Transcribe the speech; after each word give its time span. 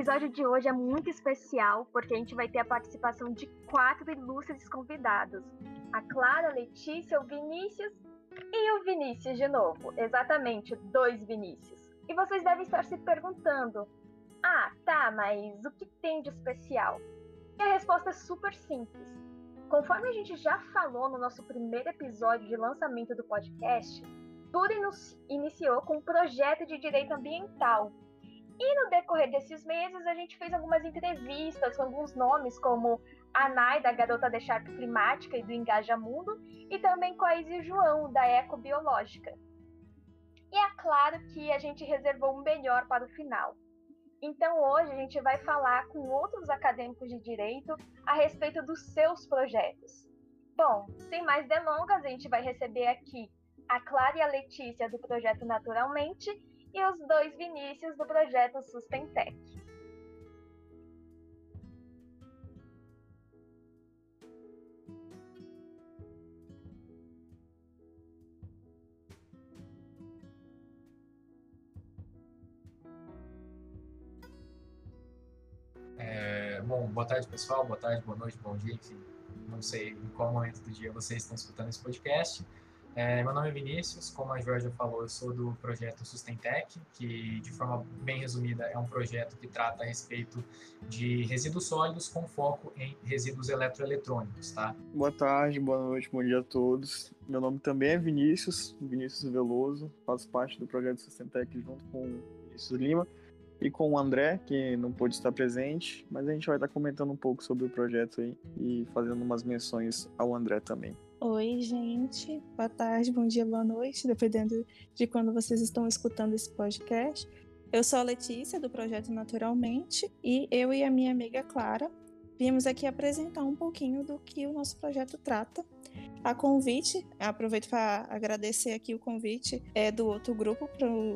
episódio 0.00 0.30
de 0.30 0.46
hoje 0.46 0.66
é 0.66 0.72
muito 0.72 1.10
especial 1.10 1.86
porque 1.92 2.14
a 2.14 2.16
gente 2.16 2.34
vai 2.34 2.48
ter 2.48 2.58
a 2.60 2.64
participação 2.64 3.30
de 3.34 3.46
quatro 3.66 4.10
ilustres 4.10 4.66
convidados: 4.66 5.44
a 5.92 6.00
Clara, 6.00 6.48
a 6.48 6.54
Letícia, 6.54 7.20
o 7.20 7.24
Vinícius 7.24 7.92
e 8.50 8.72
o 8.72 8.82
Vinícius 8.82 9.36
de 9.36 9.46
novo. 9.46 9.92
Exatamente, 9.98 10.74
dois 10.74 11.22
Vinícius. 11.24 11.92
E 12.08 12.14
vocês 12.14 12.42
devem 12.42 12.62
estar 12.62 12.82
se 12.82 12.96
perguntando: 12.96 13.86
ah, 14.42 14.72
tá, 14.86 15.10
mas 15.10 15.62
o 15.66 15.70
que 15.72 15.84
tem 16.00 16.22
de 16.22 16.30
especial? 16.30 16.98
E 17.58 17.62
a 17.62 17.74
resposta 17.74 18.08
é 18.08 18.14
super 18.14 18.54
simples. 18.54 19.14
Conforme 19.68 20.08
a 20.08 20.12
gente 20.12 20.34
já 20.36 20.58
falou 20.72 21.10
no 21.10 21.18
nosso 21.18 21.42
primeiro 21.42 21.90
episódio 21.90 22.48
de 22.48 22.56
lançamento 22.56 23.14
do 23.14 23.24
podcast, 23.24 24.02
tudo 24.50 24.72
iniciou 25.28 25.82
com 25.82 25.98
um 25.98 26.02
projeto 26.02 26.64
de 26.64 26.78
direito 26.78 27.12
ambiental 27.12 27.92
e 28.62 28.74
no 28.74 28.90
decorrer 28.90 29.30
desses 29.30 29.64
meses, 29.64 30.06
a 30.06 30.14
gente 30.14 30.36
fez 30.36 30.52
algumas 30.52 30.84
entrevistas 30.84 31.78
com 31.78 31.84
alguns 31.84 32.14
nomes, 32.14 32.58
como 32.58 33.00
a 33.32 33.48
Nai, 33.48 33.80
da 33.80 33.90
Garota 33.90 34.28
da 34.28 34.38
Sharp 34.38 34.66
Climática 34.66 35.38
e 35.38 35.42
do 35.42 35.50
Engaja 35.50 35.96
Mundo, 35.96 36.38
e 36.68 36.78
também 36.78 37.16
com 37.16 37.24
a 37.24 37.36
Izzy 37.36 37.62
João, 37.62 38.12
da 38.12 38.28
Ecobiológica. 38.28 39.32
E 40.52 40.58
é 40.58 40.70
claro 40.76 41.18
que 41.28 41.50
a 41.50 41.58
gente 41.58 41.84
reservou 41.84 42.34
o 42.34 42.42
melhor 42.42 42.86
para 42.86 43.06
o 43.06 43.08
final. 43.08 43.56
Então 44.20 44.62
hoje 44.62 44.92
a 44.92 44.96
gente 44.96 45.18
vai 45.22 45.38
falar 45.38 45.86
com 45.88 46.00
outros 46.10 46.50
acadêmicos 46.50 47.08
de 47.08 47.18
direito 47.20 47.74
a 48.04 48.14
respeito 48.14 48.62
dos 48.66 48.92
seus 48.92 49.26
projetos. 49.26 50.06
Bom, 50.54 50.86
sem 51.08 51.24
mais 51.24 51.48
delongas, 51.48 52.04
a 52.04 52.08
gente 52.08 52.28
vai 52.28 52.42
receber 52.42 52.88
aqui 52.88 53.30
a 53.66 53.80
Clara 53.80 54.18
e 54.18 54.20
a 54.20 54.26
Letícia 54.26 54.90
do 54.90 54.98
projeto 54.98 55.46
Naturalmente 55.46 56.30
e 56.72 56.84
os 56.84 56.98
dois 57.06 57.36
Vinícius 57.36 57.96
do 57.96 58.06
projeto 58.06 58.62
Sustentec. 58.62 59.36
É, 75.98 76.60
bom, 76.62 76.86
boa 76.86 77.06
tarde 77.06 77.26
pessoal, 77.26 77.64
boa 77.64 77.78
tarde, 77.78 78.02
boa 78.06 78.16
noite, 78.16 78.38
bom 78.38 78.56
dia, 78.56 78.74
enfim, 78.74 78.98
não 79.48 79.60
sei 79.60 79.90
em 79.90 80.08
qual 80.16 80.32
momento 80.32 80.60
do 80.60 80.70
dia 80.70 80.90
vocês 80.92 81.22
estão 81.22 81.34
escutando 81.34 81.68
esse 81.68 81.80
podcast. 81.80 82.44
É, 82.96 83.22
meu 83.22 83.32
nome 83.32 83.48
é 83.48 83.52
Vinícius, 83.52 84.10
como 84.10 84.32
a 84.32 84.40
Georgia 84.40 84.70
falou, 84.72 85.02
eu 85.02 85.08
sou 85.08 85.32
do 85.32 85.52
projeto 85.60 86.04
Sustentec, 86.04 86.78
que 86.94 87.40
de 87.40 87.50
forma 87.52 87.86
bem 88.02 88.20
resumida 88.20 88.64
é 88.64 88.76
um 88.76 88.84
projeto 88.84 89.36
que 89.36 89.46
trata 89.46 89.84
a 89.84 89.86
respeito 89.86 90.42
de 90.88 91.22
resíduos 91.24 91.66
sólidos 91.66 92.08
com 92.08 92.26
foco 92.26 92.72
em 92.76 92.96
resíduos 93.04 93.48
eletroeletrônicos, 93.48 94.50
tá? 94.50 94.74
Boa 94.92 95.12
tarde, 95.12 95.60
boa 95.60 95.78
noite, 95.78 96.10
bom 96.12 96.22
dia 96.22 96.40
a 96.40 96.42
todos. 96.42 97.12
Meu 97.28 97.40
nome 97.40 97.60
também 97.60 97.90
é 97.90 97.98
Vinícius, 97.98 98.76
Vinícius 98.80 99.30
Veloso, 99.30 99.90
faço 100.04 100.28
parte 100.28 100.58
do 100.58 100.66
projeto 100.66 101.00
Sustentec 101.00 101.60
junto 101.60 101.84
com 101.92 102.02
o 102.02 102.22
Vinícius 102.46 102.80
Lima 102.80 103.06
e 103.60 103.70
com 103.70 103.92
o 103.92 103.98
André, 103.98 104.40
que 104.46 104.76
não 104.76 104.90
pôde 104.90 105.14
estar 105.14 105.30
presente, 105.30 106.04
mas 106.10 106.26
a 106.26 106.32
gente 106.32 106.46
vai 106.46 106.56
estar 106.56 106.68
comentando 106.68 107.12
um 107.12 107.16
pouco 107.16 107.44
sobre 107.44 107.66
o 107.66 107.70
projeto 107.70 108.20
aí 108.20 108.36
e 108.58 108.86
fazendo 108.92 109.22
umas 109.22 109.44
menções 109.44 110.08
ao 110.18 110.34
André 110.34 110.58
também. 110.58 110.96
Oi, 111.22 111.60
gente. 111.60 112.42
Boa 112.56 112.70
tarde, 112.70 113.12
bom 113.12 113.26
dia, 113.26 113.44
boa 113.44 113.62
noite, 113.62 114.06
dependendo 114.06 114.66
de 114.94 115.06
quando 115.06 115.34
vocês 115.34 115.60
estão 115.60 115.86
escutando 115.86 116.32
esse 116.32 116.50
podcast. 116.50 117.28
Eu 117.70 117.84
sou 117.84 117.98
a 117.98 118.02
Letícia, 118.02 118.58
do 118.58 118.70
Projeto 118.70 119.12
Naturalmente, 119.12 120.10
e 120.24 120.48
eu 120.50 120.72
e 120.72 120.82
a 120.82 120.90
minha 120.90 121.12
amiga 121.12 121.42
Clara 121.42 121.90
viemos 122.38 122.66
aqui 122.66 122.86
apresentar 122.86 123.44
um 123.44 123.54
pouquinho 123.54 124.02
do 124.02 124.18
que 124.18 124.46
o 124.46 124.52
nosso 124.54 124.78
projeto 124.78 125.18
trata. 125.18 125.62
A 126.24 126.34
convite, 126.34 127.06
aproveito 127.18 127.68
para 127.68 128.06
agradecer 128.08 128.72
aqui 128.72 128.94
o 128.94 128.98
convite 128.98 129.62
é, 129.74 129.92
do 129.92 130.06
outro 130.06 130.34
grupo 130.34 130.70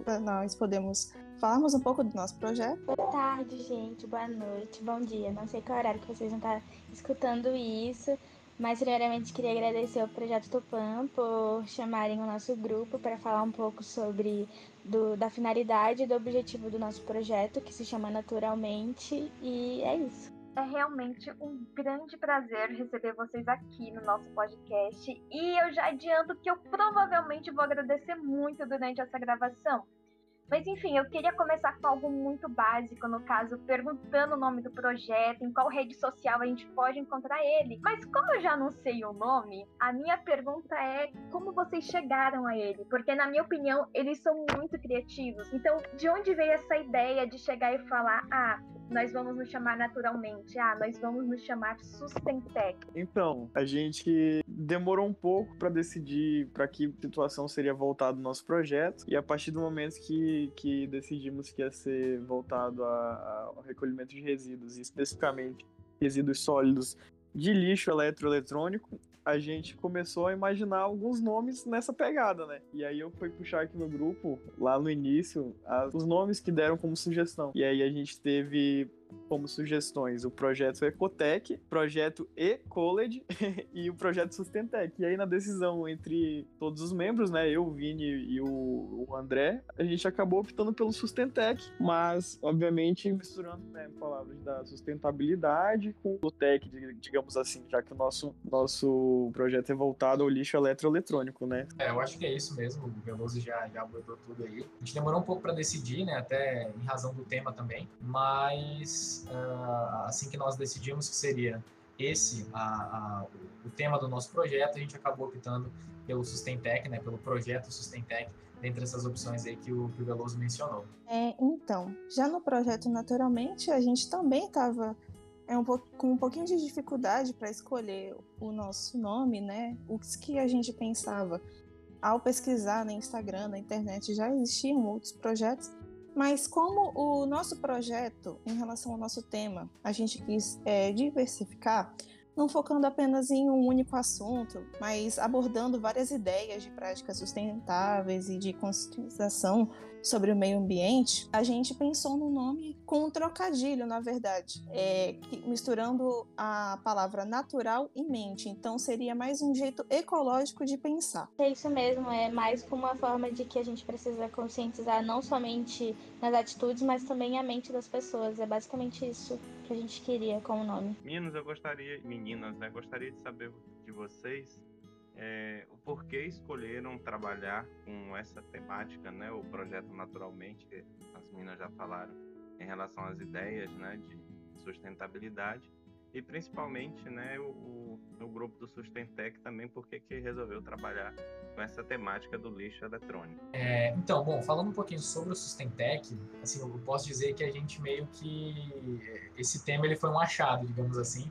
para 0.05 0.21
nós 0.21 0.55
podermos 0.55 1.15
falarmos 1.39 1.73
um 1.73 1.81
pouco 1.81 2.05
do 2.05 2.15
nosso 2.15 2.37
projeto. 2.39 2.85
Boa 2.85 3.11
tarde, 3.11 3.59
gente. 3.63 4.07
Boa 4.07 4.29
noite, 4.29 4.83
bom 4.83 5.01
dia. 5.01 5.33
Não 5.33 5.47
sei 5.47 5.63
qual 5.63 5.79
horário 5.79 6.01
que 6.01 6.09
vocês 6.09 6.31
vão 6.31 6.39
estar 6.39 6.63
escutando 6.93 7.57
isso, 7.57 8.19
mas, 8.59 8.79
primeiramente, 8.79 9.33
queria 9.33 9.53
agradecer 9.53 10.01
ao 10.01 10.09
Projeto 10.09 10.51
Tupã 10.51 11.09
por 11.15 11.65
chamarem 11.67 12.21
o 12.21 12.27
nosso 12.27 12.55
grupo 12.57 12.99
para 12.99 13.19
falar 13.19 13.43
um 13.43 13.51
pouco 13.51 13.83
sobre 13.83 14.49
do, 14.85 15.17
da 15.17 15.29
finalidade 15.29 16.03
e 16.03 16.07
do 16.07 16.15
objetivo 16.15 16.71
do 16.71 16.79
nosso 16.79 17.03
projeto, 17.03 17.61
que 17.61 17.73
se 17.73 17.85
chama 17.85 18.11
Naturalmente, 18.11 19.31
e 19.43 19.83
é 19.83 19.97
isso. 19.97 20.33
É 20.57 20.63
realmente 20.63 21.33
um 21.41 21.67
grande 21.75 22.17
prazer 22.17 22.71
receber 22.71 23.13
vocês 23.15 23.47
aqui 23.49 23.91
no 23.91 24.01
nosso 24.03 24.25
podcast 24.31 25.23
e 25.29 25.61
eu 25.61 25.73
já 25.73 25.87
adianto 25.87 26.37
que 26.37 26.49
eu 26.49 26.57
provavelmente 26.57 27.51
vou 27.51 27.65
agradecer 27.65 28.15
muito 28.15 28.65
durante 28.65 29.01
essa 29.01 29.19
gravação, 29.19 29.85
mas 30.55 30.69
enfim, 30.69 30.97
eu 30.97 31.05
queria 31.07 31.33
começar 31.33 31.77
com 31.81 31.89
algo 31.89 32.09
muito 32.09 32.49
básico, 32.49 33.09
no 33.09 33.19
caso, 33.23 33.59
perguntando 33.67 34.35
o 34.35 34.39
nome 34.39 34.63
do 34.63 34.71
projeto, 34.71 35.45
em 35.45 35.53
qual 35.53 35.69
rede 35.69 35.97
social 35.97 36.41
a 36.41 36.47
gente 36.47 36.65
pode 36.67 36.97
encontrar 36.97 37.45
ele. 37.45 37.81
Mas 37.83 38.05
como 38.05 38.33
eu 38.33 38.41
já 38.41 38.57
não 38.57 38.71
sei 38.71 39.05
o 39.05 39.13
nome, 39.13 39.67
a 39.81 39.93
minha 39.93 40.17
pergunta 40.17 40.73
é 40.77 41.11
como 41.33 41.53
vocês 41.53 41.85
chegaram 41.87 42.47
a 42.47 42.57
ele? 42.57 42.85
Porque, 42.85 43.17
na 43.17 43.27
minha 43.27 43.43
opinião, 43.43 43.89
eles 43.93 44.23
são 44.23 44.47
muito 44.57 44.79
criativos. 44.79 45.53
Então, 45.53 45.77
de 45.97 46.09
onde 46.09 46.33
veio 46.37 46.53
essa 46.53 46.77
ideia 46.77 47.27
de 47.27 47.37
chegar 47.37 47.75
e 47.75 47.89
falar, 47.89 48.25
ah, 48.31 48.61
nós 48.95 49.13
vamos 49.13 49.37
nos 49.37 49.51
chamar 49.51 49.77
naturalmente, 49.77 50.57
ah, 50.57 50.77
nós 50.79 50.97
vamos 50.99 51.27
nos 51.27 51.43
chamar 51.43 51.79
Sustentec? 51.81 52.79
Então, 52.95 53.51
a 53.53 53.65
gente 53.65 54.41
demorou 54.47 55.07
um 55.07 55.13
pouco 55.13 55.55
para 55.57 55.69
decidir 55.69 56.47
para 56.55 56.69
que 56.69 56.95
situação 57.03 57.49
seria 57.49 57.75
voltado 57.75 58.19
o 58.21 58.23
nosso 58.23 58.47
projeto, 58.47 59.05
e 59.09 59.17
a 59.17 59.23
partir 59.23 59.51
do 59.51 59.61
momento 59.61 60.01
que 60.01 60.53
que, 60.55 60.87
decidimos 60.87 61.51
que 61.51 61.61
ia 61.61 61.71
ser 61.73 62.21
voltado 62.21 62.85
a, 62.85 63.53
ao 63.57 63.63
recolhimento 63.63 64.15
de 64.15 64.21
resíduos, 64.21 64.79
e 64.79 64.81
especificamente 64.81 65.67
resíduos 66.01 66.41
sólidos 66.41 66.97
de 67.35 67.53
lixo 67.53 67.91
eletroeletrônico, 67.91 69.01
a 69.25 69.39
gente 69.39 69.75
começou 69.77 70.27
a 70.27 70.33
imaginar 70.33 70.81
alguns 70.81 71.21
nomes 71.21 71.65
nessa 71.65 71.93
pegada, 71.93 72.47
né? 72.47 72.61
E 72.75 72.85
aí 72.85 73.01
eu 73.01 73.11
fui 73.11 73.31
puxar 73.31 73.63
aqui 73.63 73.77
no 73.77 73.89
grupo, 73.89 74.39
lá 74.59 74.79
no 74.79 74.91
início, 74.91 75.55
os 75.95 76.05
nomes 76.05 76.41
que 76.41 76.53
deram 76.53 76.77
como 76.77 76.95
sugestão. 76.95 77.51
E 77.55 77.65
aí 77.65 77.83
a 77.83 77.91
gente 77.91 78.21
teve 78.21 78.87
como 79.29 79.49
sugestões 79.49 80.25
o 80.25 80.31
projeto 80.31 80.85
Ecotec, 80.85 81.59
projeto 81.69 82.29
E-College 82.37 83.25
e 83.73 83.91
o 83.91 83.95
projeto 83.95 84.33
Sustentec. 84.33 84.95
E 85.01 85.05
aí 85.05 85.17
na 85.17 85.25
decisão 85.25 85.89
entre 85.89 86.47
todos 86.59 86.83
os 86.83 86.93
membros, 86.93 87.31
né, 87.31 87.49
eu, 87.49 87.67
o 87.67 87.71
Vini 87.71 88.05
e 88.05 88.41
o, 88.41 89.07
o 89.09 89.17
André, 89.17 89.63
a 89.79 89.85
gente 89.85 90.07
acabou 90.07 90.41
optando 90.41 90.73
pelo 90.73 90.93
Sustentec, 90.93 91.65
mas 91.81 92.39
obviamente 92.43 93.11
misturando 93.13 93.65
né, 93.73 93.89
palavras 93.99 94.39
da 94.41 94.65
sustentabilidade 94.65 95.95
com 96.03 96.19
o 96.23 96.31
tech, 96.31 96.71
digamos 97.01 97.37
assim, 97.37 97.65
já 97.69 97.83
que 97.83 97.93
o 97.93 97.97
nosso, 97.97 98.35
nosso 98.45 99.31
projeto 99.33 99.71
é 99.71 99.75
voltado 99.75 100.23
ao 100.23 100.29
lixo 100.29 100.57
eletroeletrônico, 100.57 101.47
né? 101.47 101.67
É, 101.79 101.91
eu 101.91 102.01
acho 102.01 102.19
que 102.19 102.27
é 102.27 102.33
isso 102.33 102.55
mesmo, 102.57 102.87
o 102.87 102.91
Veloso 103.05 103.41
já, 103.41 103.69
já 103.69 103.83
abordou 103.83 104.17
tudo 104.27 104.45
aí. 104.45 104.61
A 104.61 104.85
gente 104.85 104.95
demorou 104.95 105.21
um 105.21 105.25
pouco 105.25 105.43
para 105.43 105.53
decidir, 105.53 106.05
né, 106.05 106.15
até 106.15 106.71
em 106.71 106.85
razão 106.85 107.15
do 107.15 107.25
tema 107.25 107.53
também, 107.53 107.89
mas 108.01 109.04
uh, 109.27 110.07
assim 110.07 110.29
que 110.29 110.37
nós 110.37 110.57
decidimos 110.57 111.09
que 111.09 111.17
seria 111.17 111.63
esse 111.99 112.47
a, 112.53 112.61
a, 112.61 113.27
o 113.65 113.71
tema 113.71 113.99
do 113.99 114.09
nosso 114.09 114.31
projeto, 114.31 114.77
a 114.77 114.81
gente 114.81 114.97
acabou 114.97 115.29
optando 115.29 115.71
pelo 116.07 116.25
Sustentec, 116.25 116.89
né, 116.89 116.99
pelo 116.99 117.19
projeto 117.19 117.73
Sustentec, 117.73 118.31
dentre 118.61 118.83
essas 118.83 119.07
opções 119.07 119.47
aí 119.47 119.57
que 119.57 119.73
o, 119.73 119.89
que 119.91 120.03
o 120.03 120.05
Veloso 120.05 120.39
mencionou. 120.39 120.85
É, 121.07 121.35
então, 121.41 121.95
já 122.15 122.29
no 122.29 122.41
projeto 122.41 122.89
Naturalmente, 122.89 123.71
a 123.71 123.81
gente 123.81 124.09
também 124.11 124.47
estava 124.47 124.97
é 125.47 125.57
um 125.57 125.65
com 125.65 126.13
um 126.13 126.17
pouquinho 126.17 126.47
de 126.47 126.57
dificuldade 126.57 127.35
para 127.35 127.51
escolher 127.51 128.17
o 128.41 128.51
nosso 128.51 128.97
nome, 128.97 129.41
né? 129.41 129.77
O 129.89 129.99
que 129.99 130.39
a 130.39 130.49
gente 130.49 130.73
pensava 130.73 131.41
ao 132.01 132.21
pesquisar 132.21 132.85
no 132.85 132.91
Instagram, 132.91 133.49
na 133.49 133.59
internet, 133.59 134.15
já 134.15 134.31
existiam 134.35 134.87
outros 134.87 135.13
projetos, 135.13 135.71
mas 136.15 136.47
como 136.47 136.93
o 136.95 137.27
nosso 137.27 137.57
projeto, 137.61 138.39
em 138.47 138.57
relação 138.57 138.93
ao 138.93 138.99
nosso 138.99 139.23
tema, 139.23 139.69
a 139.83 139.93
gente 139.93 140.23
quis 140.23 140.61
é, 140.65 140.93
diversificar, 140.93 141.95
não 142.37 142.49
focando 142.49 142.87
apenas 142.87 143.31
em 143.31 143.49
um 143.49 143.67
único 143.67 143.97
assunto, 143.97 144.65
mas 144.81 145.19
abordando 145.19 145.81
várias 145.81 146.11
ideias 146.11 146.63
de 146.63 146.71
práticas 146.71 147.19
sustentáveis 147.19 148.29
e 148.29 148.39
de 148.39 148.53
conscientização 148.53 149.71
sobre 150.05 150.31
o 150.31 150.37
meio 150.37 150.59
ambiente, 150.59 151.27
a 151.33 151.43
gente 151.43 151.75
pensou 151.75 152.19
no 152.19 152.29
nome 152.29 152.77
com 152.85 153.07
um 153.07 153.11
trocadilho, 153.11 153.87
na 153.87 154.01
verdade, 154.01 154.63
é, 154.69 155.17
misturando 155.47 156.27
a 156.37 156.79
palavra 156.85 157.25
natural 157.25 157.91
e 157.95 158.03
mente. 158.03 158.49
Então 158.49 158.79
seria 158.79 159.15
mais 159.15 159.41
um 159.41 159.55
jeito 159.55 159.85
ecológico 159.89 160.67
de 160.67 160.77
pensar. 160.77 161.31
É 161.39 161.49
isso 161.49 161.71
mesmo, 161.71 162.11
é 162.11 162.31
mais 162.31 162.63
como 162.63 162.85
uma 162.85 162.95
forma 162.95 163.33
de 163.33 163.47
que 163.47 163.59
a 163.59 163.65
gente 163.65 163.83
precisa 163.83 164.29
conscientizar 164.29 165.03
não 165.03 165.23
somente 165.23 165.97
nas 166.21 166.35
atitudes, 166.35 166.83
mas 166.83 167.05
também 167.05 167.39
a 167.39 167.43
mente 167.43 167.73
das 167.73 167.89
pessoas. 167.89 168.39
É 168.39 168.45
basicamente 168.45 169.09
isso 169.09 169.39
que 169.65 169.73
a 169.73 169.77
gente 169.77 170.01
queria 170.03 170.41
com 170.41 170.61
o 170.61 170.65
nome. 170.65 170.97
Meninos, 171.03 171.35
eu 171.35 171.45
gostaria, 171.45 172.01
meninas, 172.05 172.57
né, 172.57 172.71
gostaria 172.71 173.11
de 173.11 173.19
saber 173.21 173.51
de 173.85 173.91
vocês 173.91 174.61
é, 175.17 175.67
o 175.71 175.77
porquê 175.79 176.27
escolheram 176.27 176.99
trabalhar 176.99 177.67
com 177.85 178.17
essa 178.17 178.43
temática, 178.43 179.11
né, 179.11 179.31
o 179.31 179.45
projeto 179.45 179.89
Naturalmente, 179.95 180.67
as 181.15 181.29
meninas 181.31 181.59
já 181.59 181.69
falaram 181.71 182.13
em 182.59 182.65
relação 182.65 183.05
às 183.05 183.21
ideias 183.21 183.73
né, 183.75 183.97
de 184.09 184.19
sustentabilidade, 184.63 185.71
e 186.15 186.23
principalmente 186.23 187.11
né, 187.11 187.39
o, 187.41 187.99
o 188.21 188.29
grupo 188.29 188.57
do 188.59 188.69
Sustentec 188.69 189.41
também, 189.41 189.67
porque 189.67 189.99
que 189.99 190.21
resolveu 190.21 190.63
trabalhar 190.63 191.13
com 191.55 191.61
essa 191.61 191.83
temática 191.83 192.39
do 192.39 192.49
lixo 192.49 192.85
eletrônico. 192.85 193.45
É, 193.53 193.91
então, 193.91 194.25
bom, 194.25 194.41
falando 194.41 194.69
um 194.69 194.73
pouquinho 194.73 195.01
sobre 195.01 195.33
o 195.33 195.37
Sustentec, 195.37 196.17
assim, 196.41 196.61
eu 196.61 196.69
posso 196.85 197.09
dizer 197.09 197.35
que 197.35 197.43
a 197.43 197.51
gente 197.51 197.83
meio 197.83 198.07
que 198.07 199.03
esse 199.37 199.65
tema 199.65 199.87
ele 199.87 199.97
foi 199.97 200.09
um 200.09 200.19
achado, 200.19 200.65
digamos 200.65 200.97
assim, 200.97 201.31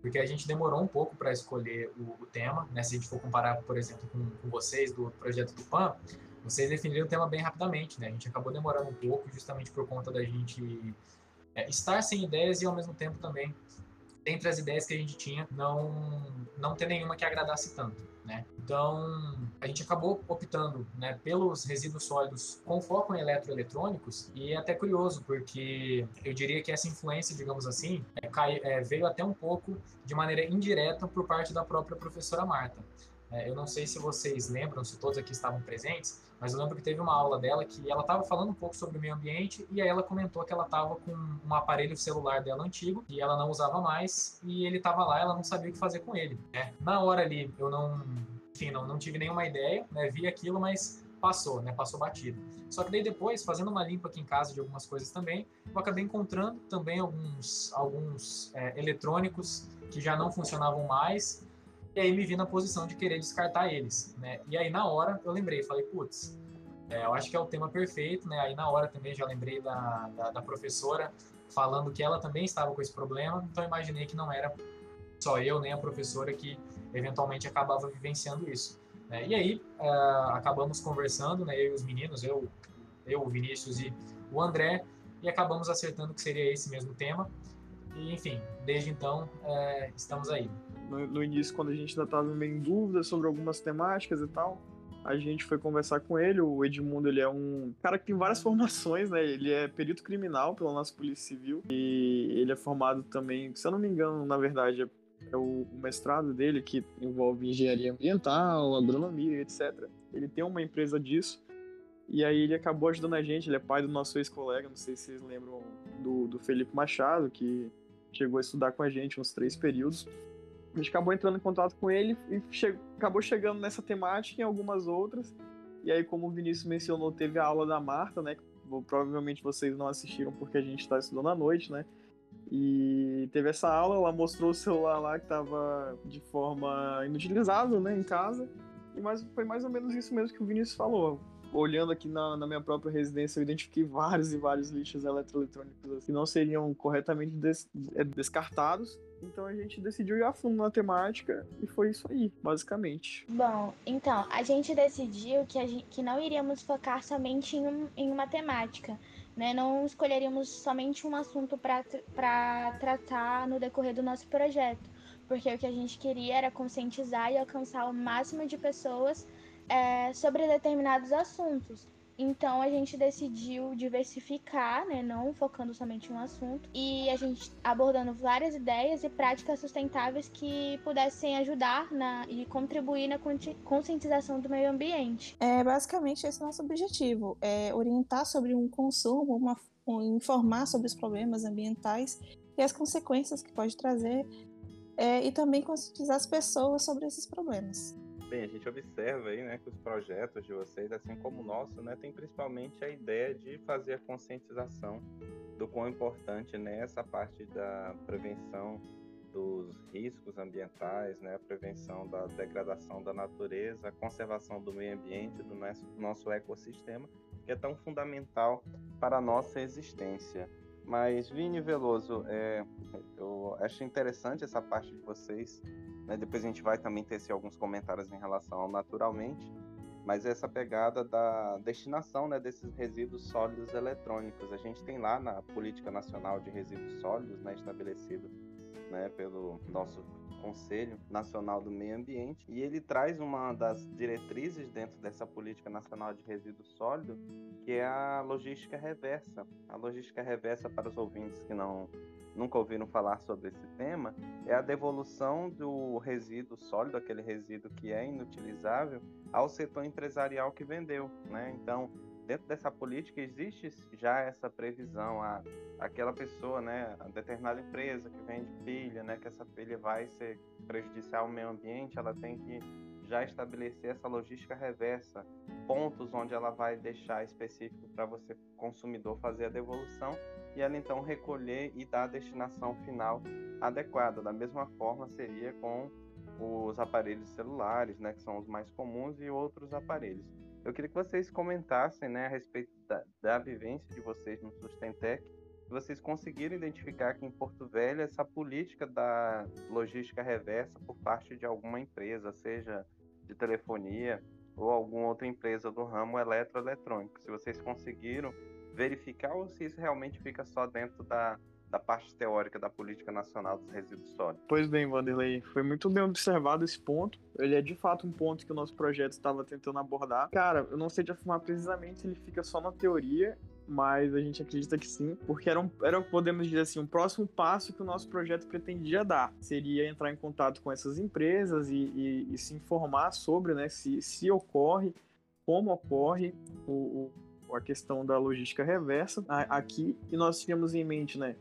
porque 0.00 0.18
a 0.18 0.24
gente 0.24 0.46
demorou 0.46 0.80
um 0.80 0.86
pouco 0.86 1.16
para 1.16 1.32
escolher 1.32 1.92
o, 1.98 2.22
o, 2.22 2.26
tema, 2.26 2.68
né? 2.72 2.82
Se 2.84 2.94
a 2.94 2.98
gente 2.98 3.10
for 3.10 3.20
comparar, 3.20 3.56
por 3.62 3.76
exemplo, 3.76 4.08
com, 4.10 4.30
com 4.30 4.48
vocês 4.48 4.92
do 4.92 5.10
projeto 5.10 5.52
do 5.54 5.62
PAN, 5.64 5.94
vocês 6.44 6.70
definiram 6.70 7.04
o 7.04 7.08
tema 7.08 7.26
bem 7.26 7.42
rapidamente, 7.42 8.00
né? 8.00 8.06
A 8.06 8.10
gente 8.10 8.28
acabou 8.28 8.52
demorando 8.52 8.90
um 8.90 8.94
pouco 8.94 9.28
justamente 9.30 9.70
por 9.72 9.86
conta 9.86 10.10
da 10.10 10.22
gente 10.22 10.94
é, 11.54 11.68
estar 11.68 12.00
sem 12.00 12.24
ideias 12.24 12.62
e 12.62 12.66
ao 12.66 12.74
mesmo 12.74 12.94
tempo 12.94 13.18
também 13.18 13.54
dentre 14.24 14.48
as 14.48 14.58
ideias 14.58 14.86
que 14.86 14.94
a 14.94 14.96
gente 14.96 15.16
tinha, 15.16 15.48
não, 15.50 15.94
não 16.56 16.74
ter 16.74 16.86
nenhuma 16.86 17.16
que 17.16 17.24
agradasse 17.24 17.74
tanto. 17.74 18.10
Né? 18.24 18.44
Então, 18.58 19.34
a 19.60 19.66
gente 19.66 19.82
acabou 19.82 20.22
optando 20.28 20.86
né, 20.96 21.18
pelos 21.24 21.64
resíduos 21.64 22.04
sólidos 22.04 22.60
com 22.64 22.80
foco 22.80 23.14
em 23.14 23.20
eletroeletrônicos 23.20 24.30
e 24.34 24.52
é 24.52 24.56
até 24.56 24.74
curioso, 24.74 25.22
porque 25.26 26.06
eu 26.24 26.32
diria 26.32 26.62
que 26.62 26.70
essa 26.70 26.86
influência, 26.86 27.34
digamos 27.34 27.66
assim, 27.66 28.04
é, 28.22 28.28
cai, 28.28 28.60
é, 28.62 28.80
veio 28.82 29.06
até 29.06 29.24
um 29.24 29.32
pouco 29.32 29.76
de 30.04 30.14
maneira 30.14 30.44
indireta 30.44 31.08
por 31.08 31.26
parte 31.26 31.52
da 31.52 31.64
própria 31.64 31.96
professora 31.96 32.44
Marta. 32.44 32.78
É, 33.30 33.48
eu 33.48 33.54
não 33.54 33.66
sei 33.66 33.86
se 33.86 33.98
vocês 33.98 34.48
lembram, 34.48 34.84
se 34.84 34.98
todos 34.98 35.16
aqui 35.16 35.32
estavam 35.32 35.60
presentes, 35.60 36.20
mas 36.40 36.52
eu 36.52 36.58
lembro 36.58 36.74
que 36.74 36.82
teve 36.82 37.00
uma 37.00 37.14
aula 37.14 37.38
dela 37.38 37.64
que 37.64 37.88
ela 37.90 38.00
estava 38.00 38.24
falando 38.24 38.50
um 38.50 38.54
pouco 38.54 38.74
sobre 38.74 38.98
o 38.98 39.00
meio 39.00 39.14
ambiente 39.14 39.66
e 39.70 39.80
aí 39.80 39.88
ela 39.88 40.02
comentou 40.02 40.42
que 40.42 40.52
ela 40.52 40.64
estava 40.64 40.96
com 40.96 41.12
um 41.12 41.54
aparelho 41.54 41.96
celular 41.96 42.42
dela 42.42 42.64
antigo 42.64 43.04
e 43.08 43.20
ela 43.20 43.36
não 43.36 43.50
usava 43.50 43.80
mais 43.80 44.40
e 44.42 44.66
ele 44.66 44.78
estava 44.78 45.04
lá, 45.04 45.20
ela 45.20 45.34
não 45.34 45.44
sabia 45.44 45.70
o 45.70 45.72
que 45.72 45.78
fazer 45.78 46.00
com 46.00 46.16
ele. 46.16 46.40
Né? 46.52 46.72
Na 46.80 47.00
hora 47.00 47.22
ali, 47.22 47.52
eu 47.58 47.70
não, 47.70 48.02
enfim, 48.54 48.70
não, 48.70 48.86
não 48.86 48.98
tive 48.98 49.18
nenhuma 49.18 49.46
ideia, 49.46 49.86
né? 49.92 50.10
vi 50.10 50.26
aquilo, 50.26 50.58
mas 50.58 51.04
passou, 51.20 51.60
né? 51.60 51.72
Passou 51.72 52.00
batido. 52.00 52.40
Só 52.70 52.82
que 52.82 52.90
daí 52.90 53.02
depois, 53.02 53.44
fazendo 53.44 53.70
uma 53.70 53.84
limpa 53.84 54.08
aqui 54.08 54.20
em 54.20 54.24
casa 54.24 54.54
de 54.54 54.60
algumas 54.60 54.86
coisas 54.86 55.10
também, 55.10 55.46
eu 55.70 55.78
acabei 55.78 56.02
encontrando 56.02 56.58
também 56.60 56.98
alguns, 56.98 57.72
alguns 57.74 58.50
é, 58.54 58.78
eletrônicos 58.78 59.68
que 59.90 60.00
já 60.00 60.16
não 60.16 60.32
funcionavam 60.32 60.86
mais 60.86 61.44
e 61.94 62.00
aí 62.00 62.12
me 62.12 62.24
vi 62.24 62.36
na 62.36 62.46
posição 62.46 62.86
de 62.86 62.94
querer 62.94 63.18
descartar 63.18 63.72
eles, 63.72 64.14
né? 64.18 64.40
E 64.48 64.56
aí 64.56 64.70
na 64.70 64.86
hora 64.86 65.20
eu 65.24 65.32
lembrei, 65.32 65.62
falei, 65.62 65.84
putz, 65.84 66.38
é, 66.88 67.04
eu 67.04 67.14
acho 67.14 67.30
que 67.30 67.36
é 67.36 67.40
o 67.40 67.46
tema 67.46 67.68
perfeito, 67.68 68.28
né? 68.28 68.38
Aí 68.40 68.54
na 68.54 68.68
hora 68.70 68.88
também 68.88 69.14
já 69.14 69.24
lembrei 69.26 69.60
da, 69.60 70.08
da, 70.16 70.30
da, 70.30 70.42
professora 70.42 71.12
falando 71.48 71.92
que 71.92 72.02
ela 72.02 72.20
também 72.20 72.44
estava 72.44 72.72
com 72.72 72.80
esse 72.80 72.92
problema, 72.92 73.46
então 73.50 73.64
imaginei 73.64 74.06
que 74.06 74.16
não 74.16 74.32
era 74.32 74.52
só 75.18 75.40
eu 75.40 75.60
nem 75.60 75.72
a 75.72 75.78
professora 75.78 76.32
que 76.32 76.58
eventualmente 76.94 77.46
acabava 77.46 77.88
vivenciando 77.88 78.48
isso. 78.48 78.80
Né? 79.08 79.26
E 79.26 79.34
aí 79.34 79.62
uh, 79.78 80.30
acabamos 80.32 80.80
conversando, 80.80 81.44
né? 81.44 81.54
Eu 81.56 81.72
e 81.72 81.74
os 81.74 81.82
meninos, 81.82 82.22
eu, 82.22 82.48
eu, 83.06 83.22
o 83.22 83.28
Vinícius 83.28 83.80
e 83.80 83.92
o 84.32 84.40
André, 84.40 84.84
e 85.22 85.28
acabamos 85.28 85.68
acertando 85.68 86.14
que 86.14 86.20
seria 86.20 86.52
esse 86.52 86.70
mesmo 86.70 86.94
tema. 86.94 87.28
E 87.96 88.14
enfim, 88.14 88.40
desde 88.64 88.90
então 88.90 89.28
uh, 89.42 89.92
estamos 89.96 90.30
aí 90.30 90.48
no, 90.90 91.06
no 91.06 91.24
início, 91.24 91.54
quando 91.54 91.70
a 91.70 91.74
gente 91.74 91.90
ainda 91.92 92.04
estava 92.04 92.34
meio 92.34 92.56
em 92.56 92.60
dúvida 92.60 93.02
sobre 93.02 93.26
algumas 93.26 93.60
temáticas 93.60 94.20
e 94.20 94.26
tal, 94.26 94.60
a 95.04 95.16
gente 95.16 95.44
foi 95.44 95.58
conversar 95.58 96.00
com 96.00 96.18
ele. 96.18 96.40
O 96.40 96.64
Edmundo, 96.64 97.08
ele 97.08 97.20
é 97.20 97.28
um 97.28 97.72
cara 97.82 97.98
que 97.98 98.06
tem 98.06 98.16
várias 98.16 98.40
formações, 98.42 99.10
né? 99.10 99.24
Ele 99.24 99.50
é 99.50 99.68
perito 99.68 100.02
criminal 100.02 100.54
pela 100.54 100.72
nossa 100.72 100.92
Polícia 100.92 101.36
Civil 101.36 101.62
e 101.70 102.28
ele 102.36 102.52
é 102.52 102.56
formado 102.56 103.02
também, 103.04 103.54
se 103.54 103.66
eu 103.66 103.70
não 103.70 103.78
me 103.78 103.88
engano, 103.88 104.26
na 104.26 104.36
verdade, 104.36 104.86
é 105.30 105.36
o 105.36 105.66
mestrado 105.82 106.32
dele 106.32 106.62
que 106.62 106.84
envolve 107.00 107.48
engenharia 107.48 107.92
ambiental, 107.92 108.74
agronomia, 108.74 109.40
etc. 109.40 109.88
Ele 110.12 110.28
tem 110.28 110.42
uma 110.42 110.62
empresa 110.62 110.98
disso. 110.98 111.42
E 112.08 112.24
aí 112.24 112.40
ele 112.40 112.54
acabou 112.54 112.88
ajudando 112.88 113.14
a 113.14 113.22
gente, 113.22 113.48
ele 113.48 113.56
é 113.56 113.60
pai 113.60 113.82
do 113.82 113.88
nosso 113.88 114.18
ex-colega, 114.18 114.68
não 114.68 114.76
sei 114.76 114.96
se 114.96 115.04
vocês 115.04 115.22
lembram 115.22 115.62
do, 116.00 116.26
do 116.26 116.40
Felipe 116.40 116.74
Machado, 116.74 117.30
que 117.30 117.70
chegou 118.12 118.38
a 118.38 118.40
estudar 118.40 118.72
com 118.72 118.82
a 118.82 118.90
gente 118.90 119.20
uns 119.20 119.32
três 119.32 119.54
períodos. 119.54 120.08
A 120.74 120.76
gente 120.76 120.88
acabou 120.88 121.12
entrando 121.12 121.36
em 121.36 121.40
contato 121.40 121.74
com 121.76 121.90
ele 121.90 122.16
e 122.30 122.40
che 122.50 122.76
acabou 122.96 123.20
chegando 123.20 123.60
nessa 123.60 123.82
temática 123.82 124.40
e 124.40 124.42
em 124.42 124.46
algumas 124.46 124.86
outras. 124.86 125.34
E 125.82 125.90
aí, 125.90 126.04
como 126.04 126.28
o 126.28 126.30
Vinícius 126.30 126.66
mencionou, 126.66 127.10
teve 127.10 127.38
a 127.38 127.44
aula 127.44 127.66
da 127.66 127.80
Marta, 127.80 128.22
né? 128.22 128.36
Que 128.36 128.42
provavelmente 128.86 129.42
vocês 129.42 129.76
não 129.76 129.88
assistiram 129.88 130.30
porque 130.32 130.58
a 130.58 130.62
gente 130.62 130.80
está 130.80 130.98
estudando 130.98 131.28
à 131.28 131.34
noite, 131.34 131.72
né? 131.72 131.84
E 132.50 133.28
teve 133.32 133.48
essa 133.48 133.72
aula, 133.72 133.96
ela 133.96 134.12
mostrou 134.12 134.50
o 134.50 134.54
celular 134.54 134.98
lá 134.98 135.18
que 135.18 135.24
estava 135.24 135.98
de 136.04 136.20
forma 136.20 137.02
inutilizável, 137.06 137.80
né, 137.80 137.96
em 137.96 138.02
casa. 138.02 138.48
E 138.96 139.00
mais, 139.00 139.22
foi 139.34 139.44
mais 139.44 139.64
ou 139.64 139.70
menos 139.70 139.94
isso 139.94 140.14
mesmo 140.14 140.36
que 140.36 140.42
o 140.42 140.46
Vinícius 140.46 140.76
falou. 140.76 141.20
Olhando 141.52 141.92
aqui 141.92 142.08
na, 142.08 142.36
na 142.36 142.46
minha 142.46 142.60
própria 142.60 142.90
residência, 142.90 143.38
eu 143.38 143.42
identifiquei 143.42 143.84
vários 143.84 144.32
e 144.32 144.36
vários 144.36 144.70
lixos 144.70 145.04
eletroeletrônicos 145.04 146.04
que 146.04 146.12
não 146.12 146.26
seriam 146.26 146.72
corretamente 146.74 147.32
des, 147.32 147.68
é, 147.94 148.04
descartados 148.04 148.98
então 149.22 149.46
a 149.46 149.54
gente 149.54 149.80
decidiu 149.80 150.16
ir 150.16 150.22
a 150.22 150.32
fundo 150.32 150.56
na 150.56 150.70
temática 150.70 151.46
e 151.62 151.66
foi 151.66 151.90
isso 151.90 152.06
aí, 152.10 152.32
basicamente. 152.42 153.24
Bom, 153.28 153.72
então, 153.86 154.26
a 154.30 154.42
gente 154.42 154.74
decidiu 154.74 155.44
que, 155.46 155.64
gente, 155.66 155.84
que 155.90 156.02
não 156.02 156.20
iríamos 156.20 156.62
focar 156.62 157.02
somente 157.02 157.56
em, 157.56 157.66
um, 157.66 157.88
em 157.96 158.10
uma 158.10 158.26
temática. 158.26 158.98
Né? 159.36 159.54
Não 159.54 159.86
escolheríamos 159.86 160.48
somente 160.48 161.06
um 161.06 161.14
assunto 161.14 161.56
para 161.56 162.72
tratar 162.78 163.46
no 163.48 163.60
decorrer 163.60 163.94
do 163.94 164.02
nosso 164.02 164.26
projeto. 164.26 164.90
Porque 165.28 165.54
o 165.54 165.58
que 165.58 165.66
a 165.66 165.72
gente 165.72 165.98
queria 165.98 166.36
era 166.36 166.50
conscientizar 166.50 167.32
e 167.32 167.38
alcançar 167.38 167.86
o 167.86 167.94
máximo 167.94 168.46
de 168.46 168.58
pessoas 168.58 169.26
é, 169.68 170.12
sobre 170.12 170.46
determinados 170.48 171.12
assuntos. 171.12 171.86
Então 172.22 172.60
a 172.60 172.68
gente 172.68 172.98
decidiu 172.98 173.74
diversificar, 173.74 174.86
né, 174.86 175.02
não 175.02 175.32
focando 175.32 175.72
somente 175.72 176.12
em 176.12 176.14
um 176.14 176.18
assunto, 176.18 176.68
e 176.74 177.08
a 177.08 177.16
gente 177.16 177.50
abordando 177.64 178.12
várias 178.12 178.54
ideias 178.54 179.02
e 179.02 179.08
práticas 179.08 179.58
sustentáveis 179.58 180.28
que 180.28 180.78
pudessem 180.84 181.38
ajudar 181.38 181.90
na, 181.90 182.26
e 182.28 182.44
contribuir 182.44 183.08
na 183.08 183.18
conscientização 183.64 184.38
do 184.38 184.50
meio 184.50 184.68
ambiente. 184.68 185.34
É 185.40 185.64
basicamente 185.64 186.26
esse 186.26 186.42
é 186.42 186.44
nosso 186.44 186.62
objetivo, 186.62 187.38
é 187.40 187.74
orientar 187.74 188.26
sobre 188.26 188.54
um 188.54 188.68
consumo, 188.68 189.34
uma, 189.34 189.56
um, 189.86 190.16
informar 190.16 190.66
sobre 190.66 190.88
os 190.88 190.94
problemas 190.94 191.42
ambientais 191.44 192.20
e 192.58 192.62
as 192.62 192.70
consequências 192.70 193.42
que 193.42 193.50
pode 193.50 193.74
trazer, 193.78 194.26
é, 194.94 195.24
e 195.24 195.32
também 195.32 195.62
conscientizar 195.62 196.16
as 196.16 196.26
pessoas 196.26 196.84
sobre 196.84 197.06
esses 197.06 197.24
problemas. 197.24 197.96
Bem, 198.30 198.44
a 198.44 198.46
gente 198.46 198.68
observa 198.68 199.30
aí, 199.30 199.42
né, 199.42 199.58
que 199.58 199.68
os 199.68 199.76
projetos 199.78 200.44
de 200.44 200.52
vocês, 200.52 200.92
assim 200.92 201.16
como 201.16 201.40
o 201.40 201.44
nosso, 201.44 201.82
né, 201.82 201.96
tem 201.96 202.12
principalmente 202.12 202.84
a 202.84 202.88
ideia 202.88 203.34
de 203.34 203.58
fazer 203.66 203.94
a 203.94 203.98
conscientização 203.98 205.02
do 205.58 205.66
quão 205.66 205.88
importante 205.88 206.56
né, 206.56 206.78
essa 206.78 207.02
parte 207.02 207.44
da 207.46 207.92
prevenção 208.06 208.80
dos 209.32 209.84
riscos 209.92 210.38
ambientais, 210.38 211.20
né, 211.20 211.34
a 211.34 211.38
prevenção 211.40 212.06
da 212.06 212.26
degradação 212.26 213.02
da 213.02 213.12
natureza, 213.12 213.88
a 213.88 213.92
conservação 213.92 214.62
do 214.62 214.72
meio 214.72 214.94
ambiente, 214.94 215.42
do 215.42 215.54
nosso, 215.56 215.86
nosso 215.98 216.30
ecossistema, 216.30 217.08
que 217.44 217.50
é 217.50 217.56
tão 217.56 217.74
fundamental 217.74 218.62
para 219.00 219.16
a 219.16 219.20
nossa 219.20 219.60
existência. 219.60 220.48
Mas, 220.84 221.28
Vini 221.28 221.60
Veloso, 221.60 222.24
é, 222.28 222.64
eu 223.16 223.56
acho 223.58 223.82
interessante 223.82 224.44
essa 224.44 224.62
parte 224.62 224.94
de 224.94 225.00
vocês 225.00 225.60
né? 226.10 226.16
Depois 226.16 226.44
a 226.44 226.48
gente 226.48 226.60
vai 226.60 226.76
também 226.76 227.04
ter 227.04 227.14
assim, 227.14 227.32
alguns 227.32 227.54
comentários 227.56 228.10
em 228.10 228.18
relação 228.18 228.58
ao 228.62 228.68
naturalmente, 228.68 229.48
mas 230.04 230.26
essa 230.26 230.48
pegada 230.48 231.04
da 231.04 231.56
destinação 231.58 232.26
né, 232.26 232.40
desses 232.40 232.74
resíduos 232.74 233.28
sólidos 233.28 233.72
eletrônicos. 233.72 234.52
A 234.52 234.56
gente 234.56 234.82
tem 234.82 234.98
lá 234.98 235.20
na 235.20 235.40
Política 235.40 235.88
Nacional 235.88 236.40
de 236.40 236.50
Resíduos 236.50 237.00
Sólidos, 237.00 237.40
né, 237.42 237.54
né, 238.90 239.08
pelo 239.10 239.60
nosso 239.68 240.04
Conselho 240.40 240.98
Nacional 241.10 241.60
do 241.60 241.70
Meio 241.70 241.96
Ambiente, 241.96 242.44
e 242.48 242.60
ele 242.60 242.80
traz 242.80 243.20
uma 243.20 243.52
das 243.52 243.86
diretrizes 243.96 244.68
dentro 244.70 244.98
dessa 245.00 245.26
política 245.26 245.70
nacional 245.70 246.14
de 246.14 246.22
resíduos 246.22 246.68
sólidos, 246.76 247.18
que 247.64 247.72
é 247.72 247.86
a 247.86 248.22
logística 248.22 248.76
reversa. 248.76 249.46
A 249.68 249.76
logística 249.76 250.22
reversa, 250.22 250.68
para 250.68 250.88
os 250.88 250.96
ouvintes 250.96 251.42
que 251.44 251.54
não 251.54 251.88
nunca 252.34 252.58
ouviram 252.58 252.86
falar 252.86 253.18
sobre 253.20 253.48
esse 253.48 253.66
tema, 253.76 254.14
é 254.46 254.54
a 254.54 254.62
devolução 254.62 255.50
do 255.50 255.98
resíduo 255.98 256.56
sólido, 256.56 256.96
aquele 256.96 257.22
resíduo 257.22 257.70
que 257.72 257.92
é 257.92 258.06
inutilizável, 258.06 259.02
ao 259.32 259.48
setor 259.48 259.84
empresarial 259.84 260.52
que 260.52 260.64
vendeu, 260.64 261.10
né? 261.26 261.52
Então, 261.60 261.90
dentro 262.30 262.46
dessa 262.46 262.70
política 262.70 263.20
existe 263.20 263.72
já 263.94 264.20
essa 264.20 264.48
previsão 264.48 265.20
a 265.20 265.42
aquela 265.80 266.12
pessoa, 266.12 266.60
né, 266.60 266.94
a 267.00 267.08
determinada 267.08 267.60
empresa 267.60 268.08
que 268.08 268.20
vende 268.20 268.48
pilha, 268.64 269.02
né, 269.02 269.16
que 269.16 269.26
essa 269.26 269.44
pilha 269.44 269.76
vai 269.76 270.06
ser 270.10 270.38
prejudicial 270.64 271.24
ao 271.24 271.28
meio 271.28 271.48
ambiente, 271.48 271.98
ela 271.98 272.14
tem 272.14 272.38
que 272.38 272.60
já 273.08 273.24
estabelecer 273.24 273.90
essa 273.90 274.06
logística 274.06 274.54
reversa, 274.54 275.26
pontos 275.66 276.14
onde 276.14 276.32
ela 276.32 276.50
vai 276.50 276.76
deixar 276.76 277.24
específico 277.24 277.88
para 277.96 278.06
você 278.06 278.36
consumidor 278.56 279.18
fazer 279.18 279.46
a 279.46 279.48
devolução 279.48 280.16
e 280.54 280.60
ela 280.60 280.76
então 280.76 281.02
recolher 281.02 281.72
e 281.74 281.84
dar 281.84 282.04
a 282.04 282.06
destinação 282.06 282.76
final 282.84 283.20
adequada. 283.60 284.22
Da 284.22 284.32
mesma 284.32 284.66
forma 284.78 285.08
seria 285.08 285.52
com 285.54 285.90
os 286.38 286.78
aparelhos 286.78 287.28
celulares, 287.30 287.98
né, 287.98 288.12
que 288.12 288.22
são 288.22 288.38
os 288.38 288.46
mais 288.46 288.70
comuns 288.70 289.20
e 289.20 289.28
outros 289.28 289.72
aparelhos. 289.72 290.39
Eu 290.64 290.72
queria 290.72 290.88
que 290.88 290.94
vocês 290.94 291.30
comentassem 291.30 292.08
né, 292.08 292.26
a 292.26 292.28
respeito 292.28 292.70
da, 292.86 293.04
da 293.22 293.38
vivência 293.38 293.88
de 293.94 294.00
vocês 294.00 294.42
no 294.42 294.52
Sustentec, 294.52 295.24
se 295.70 295.72
vocês 295.72 296.00
conseguiram 296.00 296.56
identificar 296.56 297.10
aqui 297.10 297.24
em 297.24 297.30
Porto 297.30 297.64
Velho 297.68 298.02
essa 298.02 298.24
política 298.24 298.88
da 298.88 299.46
logística 299.68 300.20
reversa 300.20 300.76
por 300.80 300.96
parte 300.96 301.36
de 301.36 301.46
alguma 301.46 301.78
empresa, 301.78 302.32
seja 302.32 302.84
de 303.24 303.36
telefonia 303.36 304.20
ou 304.56 304.68
alguma 304.68 305.06
outra 305.06 305.28
empresa 305.28 305.70
do 305.70 305.84
ramo 305.84 306.18
eletroeletrônico. 306.18 307.20
Se 307.20 307.30
vocês 307.30 307.60
conseguiram 307.60 308.34
verificar 308.74 309.32
ou 309.32 309.46
se 309.46 309.64
isso 309.64 309.80
realmente 309.80 310.20
fica 310.20 310.44
só 310.44 310.66
dentro 310.66 311.04
da, 311.04 311.38
da 311.70 311.78
parte 311.78 312.12
teórica 312.14 312.58
da 312.58 312.68
política 312.68 313.12
nacional 313.12 313.58
dos 313.58 313.70
resíduos 313.70 314.10
sólidos. 314.12 314.44
Pois 314.48 314.68
bem, 314.68 314.86
Vanderlei, 314.88 315.40
foi 315.40 315.62
muito 315.62 315.88
bem 315.88 316.02
observado 316.02 316.64
esse 316.64 316.78
ponto. 316.78 317.18
Ele 317.38 317.54
é 317.54 317.62
de 317.62 317.74
fato 317.74 318.06
um 318.06 318.12
ponto 318.12 318.44
que 318.44 318.52
o 318.52 318.54
nosso 318.54 318.74
projeto 318.74 319.12
estava 319.12 319.44
tentando 319.44 319.78
abordar. 319.78 320.28
Cara, 320.30 320.66
eu 320.70 320.76
não 320.76 320.90
sei 320.90 321.04
te 321.04 321.12
afirmar 321.12 321.40
precisamente 321.40 322.00
se 322.00 322.06
ele 322.06 322.16
fica 322.16 322.42
só 322.42 322.60
na 322.60 322.72
teoria, 322.72 323.38
mas 323.68 324.12
a 324.14 324.20
gente 324.20 324.42
acredita 324.42 324.76
que 324.76 324.86
sim, 324.86 325.16
porque 325.26 325.48
era, 325.48 325.60
um, 325.60 325.70
era, 325.82 326.02
podemos 326.02 326.48
dizer 326.48 326.62
assim, 326.62 326.80
um 326.80 326.86
próximo 326.86 327.24
passo 327.24 327.72
que 327.72 327.80
o 327.80 327.84
nosso 327.84 328.08
projeto 328.08 328.48
pretendia 328.48 329.04
dar. 329.04 329.32
Seria 329.40 329.88
entrar 329.88 330.12
em 330.12 330.16
contato 330.16 330.60
com 330.60 330.72
essas 330.72 330.98
empresas 330.98 331.70
e, 331.70 331.76
e, 331.76 332.34
e 332.34 332.38
se 332.38 332.52
informar 332.52 333.12
sobre 333.12 333.54
né, 333.54 333.68
se, 333.68 334.02
se 334.02 334.28
ocorre, 334.28 334.92
como 335.46 335.70
ocorre 335.70 336.34
o, 336.66 337.10
o, 337.48 337.54
a 337.54 337.60
questão 337.60 338.04
da 338.04 338.18
logística 338.18 338.64
reversa 338.64 339.24
aqui, 339.28 339.96
e 340.10 340.16
nós 340.16 340.40
tínhamos 340.40 340.74
em 340.74 340.84
mente, 340.84 341.16
né, 341.16 341.36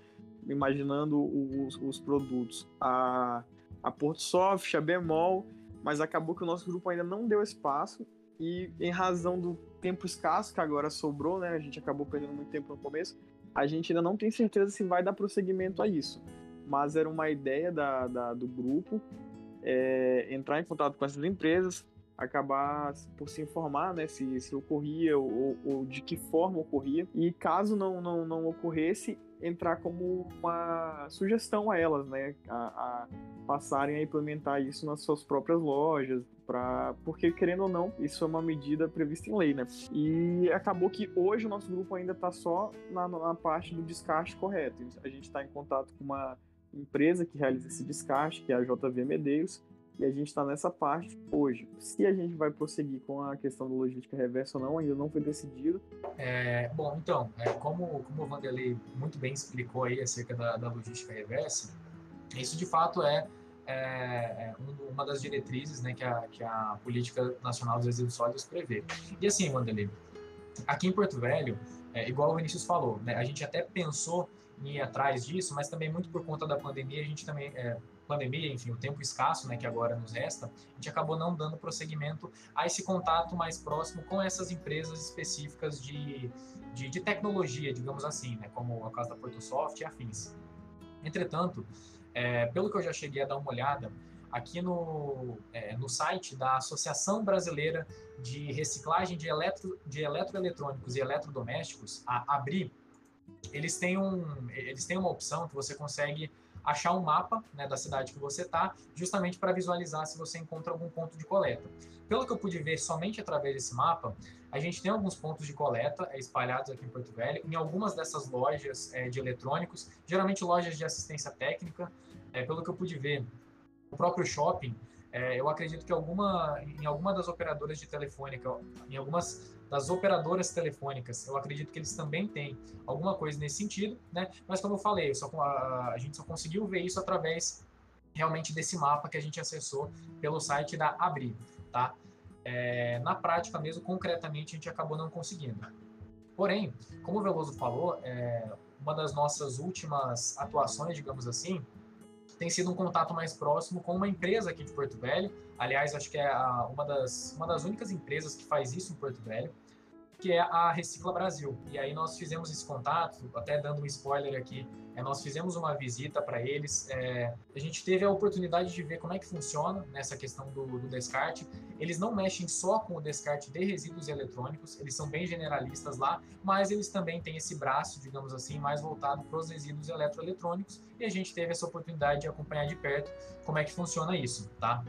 imaginando 0.51 1.19
os, 1.21 1.75
os 1.81 1.99
produtos, 1.99 2.67
a, 2.79 3.43
a 3.81 3.91
Portsoft, 3.91 4.75
a 4.75 4.81
Bemol, 4.81 5.45
mas 5.83 6.01
acabou 6.01 6.35
que 6.35 6.43
o 6.43 6.45
nosso 6.45 6.65
grupo 6.69 6.89
ainda 6.89 7.03
não 7.03 7.27
deu 7.27 7.41
espaço 7.41 8.05
e 8.39 8.69
em 8.79 8.91
razão 8.91 9.39
do 9.39 9.55
tempo 9.81 10.05
escasso 10.05 10.53
que 10.53 10.61
agora 10.61 10.89
sobrou, 10.89 11.39
né, 11.39 11.49
a 11.49 11.59
gente 11.59 11.79
acabou 11.79 12.05
perdendo 12.05 12.33
muito 12.33 12.49
tempo 12.49 12.73
no 12.73 12.79
começo, 12.79 13.17
a 13.53 13.65
gente 13.67 13.91
ainda 13.91 14.01
não 14.01 14.15
tem 14.15 14.31
certeza 14.31 14.71
se 14.71 14.83
vai 14.83 15.03
dar 15.03 15.13
prosseguimento 15.13 15.81
a 15.81 15.87
isso. 15.87 16.21
Mas 16.67 16.95
era 16.95 17.09
uma 17.09 17.29
ideia 17.29 17.71
da, 17.71 18.07
da 18.07 18.33
do 18.33 18.47
grupo 18.47 19.01
é, 19.63 20.27
entrar 20.29 20.59
em 20.59 20.63
contato 20.63 20.97
com 20.97 21.05
essas 21.05 21.23
empresas, 21.23 21.85
acabar 22.17 22.93
por 23.17 23.29
se 23.29 23.41
informar 23.41 23.93
né, 23.93 24.07
se, 24.07 24.39
se 24.41 24.53
ocorria 24.55 25.17
ou, 25.17 25.57
ou, 25.65 25.85
de 25.85 26.01
que 26.01 26.17
forma 26.17 26.59
ocorria. 26.59 27.07
E 27.15 27.31
caso 27.31 27.75
não, 27.75 28.01
não, 28.01 28.25
não 28.25 28.47
ocorresse, 28.47 29.17
entrar 29.41 29.77
como 29.77 30.27
uma 30.39 31.07
sugestão 31.09 31.71
a 31.71 31.77
elas, 31.77 32.07
né, 32.07 32.35
a, 32.47 32.55
a 32.55 33.07
passarem 33.47 33.95
a 33.95 34.01
implementar 34.01 34.61
isso 34.61 34.85
nas 34.85 35.01
suas 35.01 35.23
próprias 35.23 35.59
lojas, 35.59 36.23
para 36.45 36.95
porque 37.05 37.31
querendo 37.31 37.63
ou 37.63 37.69
não, 37.69 37.93
isso 37.99 38.23
é 38.23 38.27
uma 38.27 38.41
medida 38.41 38.87
prevista 38.87 39.29
em 39.29 39.35
lei, 39.35 39.53
né? 39.53 39.67
E 39.91 40.51
acabou 40.51 40.89
que 40.89 41.11
hoje 41.15 41.45
o 41.45 41.49
nosso 41.49 41.69
grupo 41.71 41.95
ainda 41.95 42.11
está 42.11 42.31
só 42.31 42.71
na, 42.91 43.07
na, 43.07 43.35
parte 43.35 43.73
do 43.73 43.83
descarte 43.83 44.35
correto. 44.35 44.83
A 45.03 45.09
gente 45.09 45.25
está 45.25 45.43
em 45.43 45.47
contato 45.47 45.93
com 45.97 46.03
uma 46.03 46.37
empresa 46.73 47.25
que 47.25 47.37
realiza 47.37 47.67
esse 47.67 47.83
descarte, 47.83 48.41
que 48.41 48.51
é 48.51 48.55
a 48.55 48.63
JV 48.63 49.05
Medeiros, 49.05 49.63
e 49.99 50.05
a 50.05 50.11
gente 50.11 50.27
está 50.27 50.45
nessa 50.45 50.71
parte 50.71 51.19
hoje. 51.29 51.67
Se 51.77 52.05
a 52.05 52.13
gente 52.13 52.33
vai 52.33 52.49
prosseguir 52.49 53.01
com 53.05 53.21
a 53.21 53.35
questão 53.35 53.67
da 53.67 53.75
logística 53.75 54.15
reversa 54.15 54.57
ou 54.57 54.63
não, 54.63 54.77
ainda 54.77 54.95
não 54.95 55.09
foi 55.09 55.19
decidido. 55.19 55.81
É, 56.17 56.69
bom, 56.69 56.97
então, 57.01 57.29
é, 57.37 57.49
como, 57.49 58.01
como 58.03 58.23
o 58.23 58.25
Vanderlei 58.25 58.77
muito 58.95 59.19
bem 59.19 59.33
explicou 59.33 59.83
aí 59.83 59.99
acerca 59.99 60.33
da, 60.33 60.55
da 60.55 60.71
logística 60.71 61.11
reversa, 61.11 61.73
isso 62.33 62.55
de 62.55 62.65
fato 62.65 63.03
é, 63.03 63.27
é, 63.67 63.73
é 63.73 64.55
uma 64.89 65.05
das 65.05 65.21
diretrizes 65.21 65.81
né, 65.81 65.93
que, 65.93 66.03
a, 66.03 66.21
que 66.31 66.43
a 66.43 66.79
Política 66.81 67.35
Nacional 67.43 67.77
dos 67.77 67.87
Resíduos 67.87 68.13
Sólidos 68.13 68.45
prevê. 68.45 68.85
E 69.19 69.27
assim, 69.27 69.51
Vanderlei, 69.51 69.89
aqui 70.65 70.87
em 70.87 70.93
Porto 70.93 71.19
Velho, 71.19 71.59
é, 71.93 72.07
igual 72.07 72.31
o 72.31 72.35
Vinícius 72.37 72.63
falou, 72.63 72.99
né, 73.03 73.15
a 73.15 73.23
gente 73.25 73.43
até 73.43 73.63
pensou 73.63 74.29
em 74.63 74.75
ir 74.75 74.81
atrás 74.81 75.25
disso, 75.25 75.53
mas 75.53 75.67
também 75.67 75.91
muito 75.91 76.09
por 76.09 76.23
conta 76.25 76.47
da 76.47 76.55
pandemia, 76.55 77.01
a 77.01 77.05
gente 77.05 77.25
também 77.25 77.51
é, 77.55 77.77
pandemia, 78.09 78.51
enfim, 78.51 78.71
o 78.71 78.75
tempo 78.75 78.99
escasso 79.01 79.47
né, 79.47 79.55
que 79.55 79.67
agora 79.67 79.95
nos 79.95 80.11
resta, 80.11 80.47
a 80.47 80.75
gente 80.75 80.89
acabou 80.89 81.15
não 81.15 81.35
dando 81.35 81.55
prosseguimento 81.57 82.31
a 82.55 82.65
esse 82.65 82.81
contato 82.83 83.35
mais 83.35 83.59
próximo 83.59 84.01
com 84.03 84.19
essas 84.19 84.49
empresas 84.49 84.99
específicas 85.05 85.79
de, 85.79 86.31
de, 86.73 86.89
de 86.89 86.99
tecnologia, 86.99 87.71
digamos 87.71 88.03
assim, 88.03 88.35
né, 88.37 88.49
como 88.55 88.83
a 88.83 88.91
casa 88.91 89.09
da 89.09 89.15
Portosoft 89.15 89.79
e 89.79 89.85
afins. 89.85 90.35
Entretanto, 91.03 91.63
é, 92.11 92.47
pelo 92.47 92.71
que 92.71 92.77
eu 92.77 92.81
já 92.81 92.91
cheguei 92.91 93.21
a 93.21 93.27
dar 93.27 93.37
uma 93.37 93.51
olhada, 93.51 93.91
aqui 94.31 94.59
no, 94.61 95.37
é, 95.53 95.77
no 95.77 95.87
site 95.87 96.35
da 96.35 96.57
Associação 96.57 97.23
Brasileira 97.23 97.87
de 98.19 98.51
Reciclagem 98.51 99.17
de, 99.17 99.27
Eletro, 99.27 99.79
de 99.85 100.01
Eletroeletrônicos 100.01 100.95
e 100.95 100.99
Eletrodomésticos, 100.99 102.03
a 102.07 102.35
ABRI, 102.35 102.71
eles 103.51 103.77
têm, 103.77 103.97
um, 103.97 104.49
eles 104.49 104.85
têm 104.85 104.97
uma 104.97 105.09
opção 105.09 105.47
que 105.47 105.55
você 105.55 105.75
consegue 105.75 106.31
achar 106.63 106.93
um 106.93 107.01
mapa 107.01 107.43
né, 107.53 107.67
da 107.67 107.77
cidade 107.77 108.13
que 108.13 108.19
você 108.19 108.43
está, 108.43 108.75
justamente 108.95 109.37
para 109.37 109.51
visualizar 109.51 110.05
se 110.05 110.17
você 110.17 110.37
encontra 110.37 110.71
algum 110.71 110.89
ponto 110.89 111.17
de 111.17 111.25
coleta. 111.25 111.69
Pelo 112.07 112.25
que 112.25 112.31
eu 112.31 112.37
pude 112.37 112.57
ver 112.59 112.77
somente 112.77 113.21
através 113.21 113.53
desse 113.53 113.75
mapa, 113.75 114.15
a 114.51 114.59
gente 114.59 114.81
tem 114.81 114.91
alguns 114.91 115.15
pontos 115.15 115.45
de 115.45 115.53
coleta 115.53 116.09
é, 116.11 116.17
espalhados 116.17 116.71
aqui 116.71 116.83
em 116.83 116.89
Porto 116.89 117.11
Velho, 117.11 117.41
em 117.45 117.55
algumas 117.55 117.93
dessas 117.93 118.27
lojas 118.29 118.91
é, 118.93 119.07
de 119.07 119.19
eletrônicos, 119.19 119.89
geralmente 120.07 120.43
lojas 120.43 120.77
de 120.77 120.83
assistência 120.83 121.29
técnica. 121.31 121.91
É, 122.33 122.43
pelo 122.43 122.63
que 122.63 122.69
eu 122.69 122.73
pude 122.73 122.97
ver, 122.97 123.25
o 123.91 123.97
próprio 123.97 124.25
shopping, 124.25 124.75
é, 125.11 125.39
eu 125.39 125.49
acredito 125.49 125.85
que 125.85 125.91
alguma, 125.91 126.61
em 126.63 126.85
alguma 126.85 127.13
das 127.13 127.27
operadoras 127.27 127.79
de 127.79 127.87
telefônica, 127.87 128.49
em 128.89 128.95
algumas 128.95 129.55
das 129.69 129.89
operadoras 129.89 130.51
telefônicas. 130.51 131.27
Eu 131.27 131.37
acredito 131.37 131.71
que 131.71 131.79
eles 131.79 131.93
também 131.93 132.27
têm 132.27 132.57
alguma 132.85 133.15
coisa 133.15 133.39
nesse 133.39 133.57
sentido, 133.57 133.99
né? 134.11 134.29
Mas 134.47 134.59
como 134.61 134.73
eu 134.75 134.77
falei, 134.79 135.13
só, 135.13 135.29
a, 135.39 135.93
a 135.93 135.97
gente 135.97 136.17
só 136.17 136.23
conseguiu 136.23 136.65
ver 136.67 136.81
isso 136.81 136.99
através 136.99 137.65
realmente 138.13 138.53
desse 138.53 138.75
mapa 138.77 139.07
que 139.07 139.17
a 139.17 139.21
gente 139.21 139.39
acessou 139.39 139.91
pelo 140.19 140.39
site 140.39 140.75
da 140.75 140.95
Abri, 140.99 141.37
tá? 141.71 141.93
É, 142.43 142.99
na 142.99 143.13
prática 143.13 143.59
mesmo, 143.59 143.83
concretamente, 143.83 144.55
a 144.55 144.57
gente 144.57 144.69
acabou 144.69 144.97
não 144.97 145.09
conseguindo. 145.09 145.59
Porém, 146.35 146.73
como 147.03 147.19
o 147.19 147.21
Veloso 147.21 147.53
falou, 147.53 147.99
é, 148.03 148.51
uma 148.81 148.95
das 148.95 149.13
nossas 149.13 149.59
últimas 149.59 150.37
atuações, 150.37 150.95
digamos 150.95 151.27
assim, 151.27 151.63
tem 152.39 152.49
sido 152.49 152.71
um 152.71 152.73
contato 152.73 153.13
mais 153.13 153.33
próximo 153.33 153.81
com 153.81 153.93
uma 153.93 154.07
empresa 154.07 154.49
aqui 154.49 154.63
de 154.63 154.71
Porto 154.71 154.97
Velho. 154.97 155.29
Aliás, 155.57 155.93
acho 155.93 156.09
que 156.09 156.17
é 156.17 156.25
a, 156.25 156.67
uma, 156.71 156.85
das, 156.85 157.33
uma 157.35 157.45
das 157.45 157.65
únicas 157.65 157.91
empresas 157.91 158.33
que 158.33 158.45
faz 158.45 158.73
isso 158.73 158.93
em 158.93 158.95
Porto 158.95 159.21
Velho, 159.21 159.53
que 160.17 160.31
é 160.31 160.39
a 160.39 160.71
Recicla 160.71 161.11
Brasil. 161.11 161.57
E 161.69 161.77
aí 161.77 161.93
nós 161.93 162.17
fizemos 162.17 162.49
esse 162.49 162.65
contato, 162.65 163.29
até 163.35 163.61
dando 163.61 163.81
um 163.81 163.85
spoiler 163.85 164.39
aqui, 164.39 164.65
é, 164.99 165.01
nós 165.01 165.23
fizemos 165.23 165.55
uma 165.55 165.73
visita 165.73 166.21
para 166.21 166.41
eles. 166.41 166.89
É, 166.89 167.33
a 167.55 167.59
gente 167.59 167.83
teve 167.83 168.03
a 168.03 168.09
oportunidade 168.09 168.73
de 168.73 168.83
ver 168.83 168.97
como 168.97 169.13
é 169.13 169.19
que 169.19 169.25
funciona 169.25 169.85
nessa 169.91 170.17
questão 170.17 170.49
do, 170.51 170.65
do, 170.65 170.87
descarte. 170.89 171.47
Eles 171.79 171.97
não 171.97 172.13
mexem 172.13 172.47
só 172.47 172.79
com 172.79 172.95
o 172.95 173.01
descarte 173.01 173.49
de 173.49 173.63
resíduos 173.63 174.09
eletrônicos, 174.09 174.79
eles 174.79 174.93
são 174.93 175.09
bem 175.09 175.25
generalistas 175.25 175.97
lá, 175.97 176.21
mas 176.43 176.69
eles 176.69 176.89
também 176.89 177.21
têm 177.21 177.37
esse 177.37 177.55
braço, 177.55 178.01
digamos 178.01 178.33
assim, 178.33 178.59
mais 178.59 178.81
voltado 178.81 179.23
para 179.23 179.39
os 179.39 179.49
resíduos 179.49 179.87
eletroeletrônicos. 179.87 180.81
E 180.99 181.05
a 181.05 181.09
gente 181.09 181.33
teve 181.33 181.51
essa 181.51 181.65
oportunidade 181.65 182.21
de 182.21 182.27
acompanhar 182.27 182.67
de 182.67 182.75
perto 182.75 183.11
como 183.45 183.57
é 183.57 183.63
que 183.63 183.71
funciona 183.71 184.17
isso, 184.17 184.49
tá? 184.59 184.83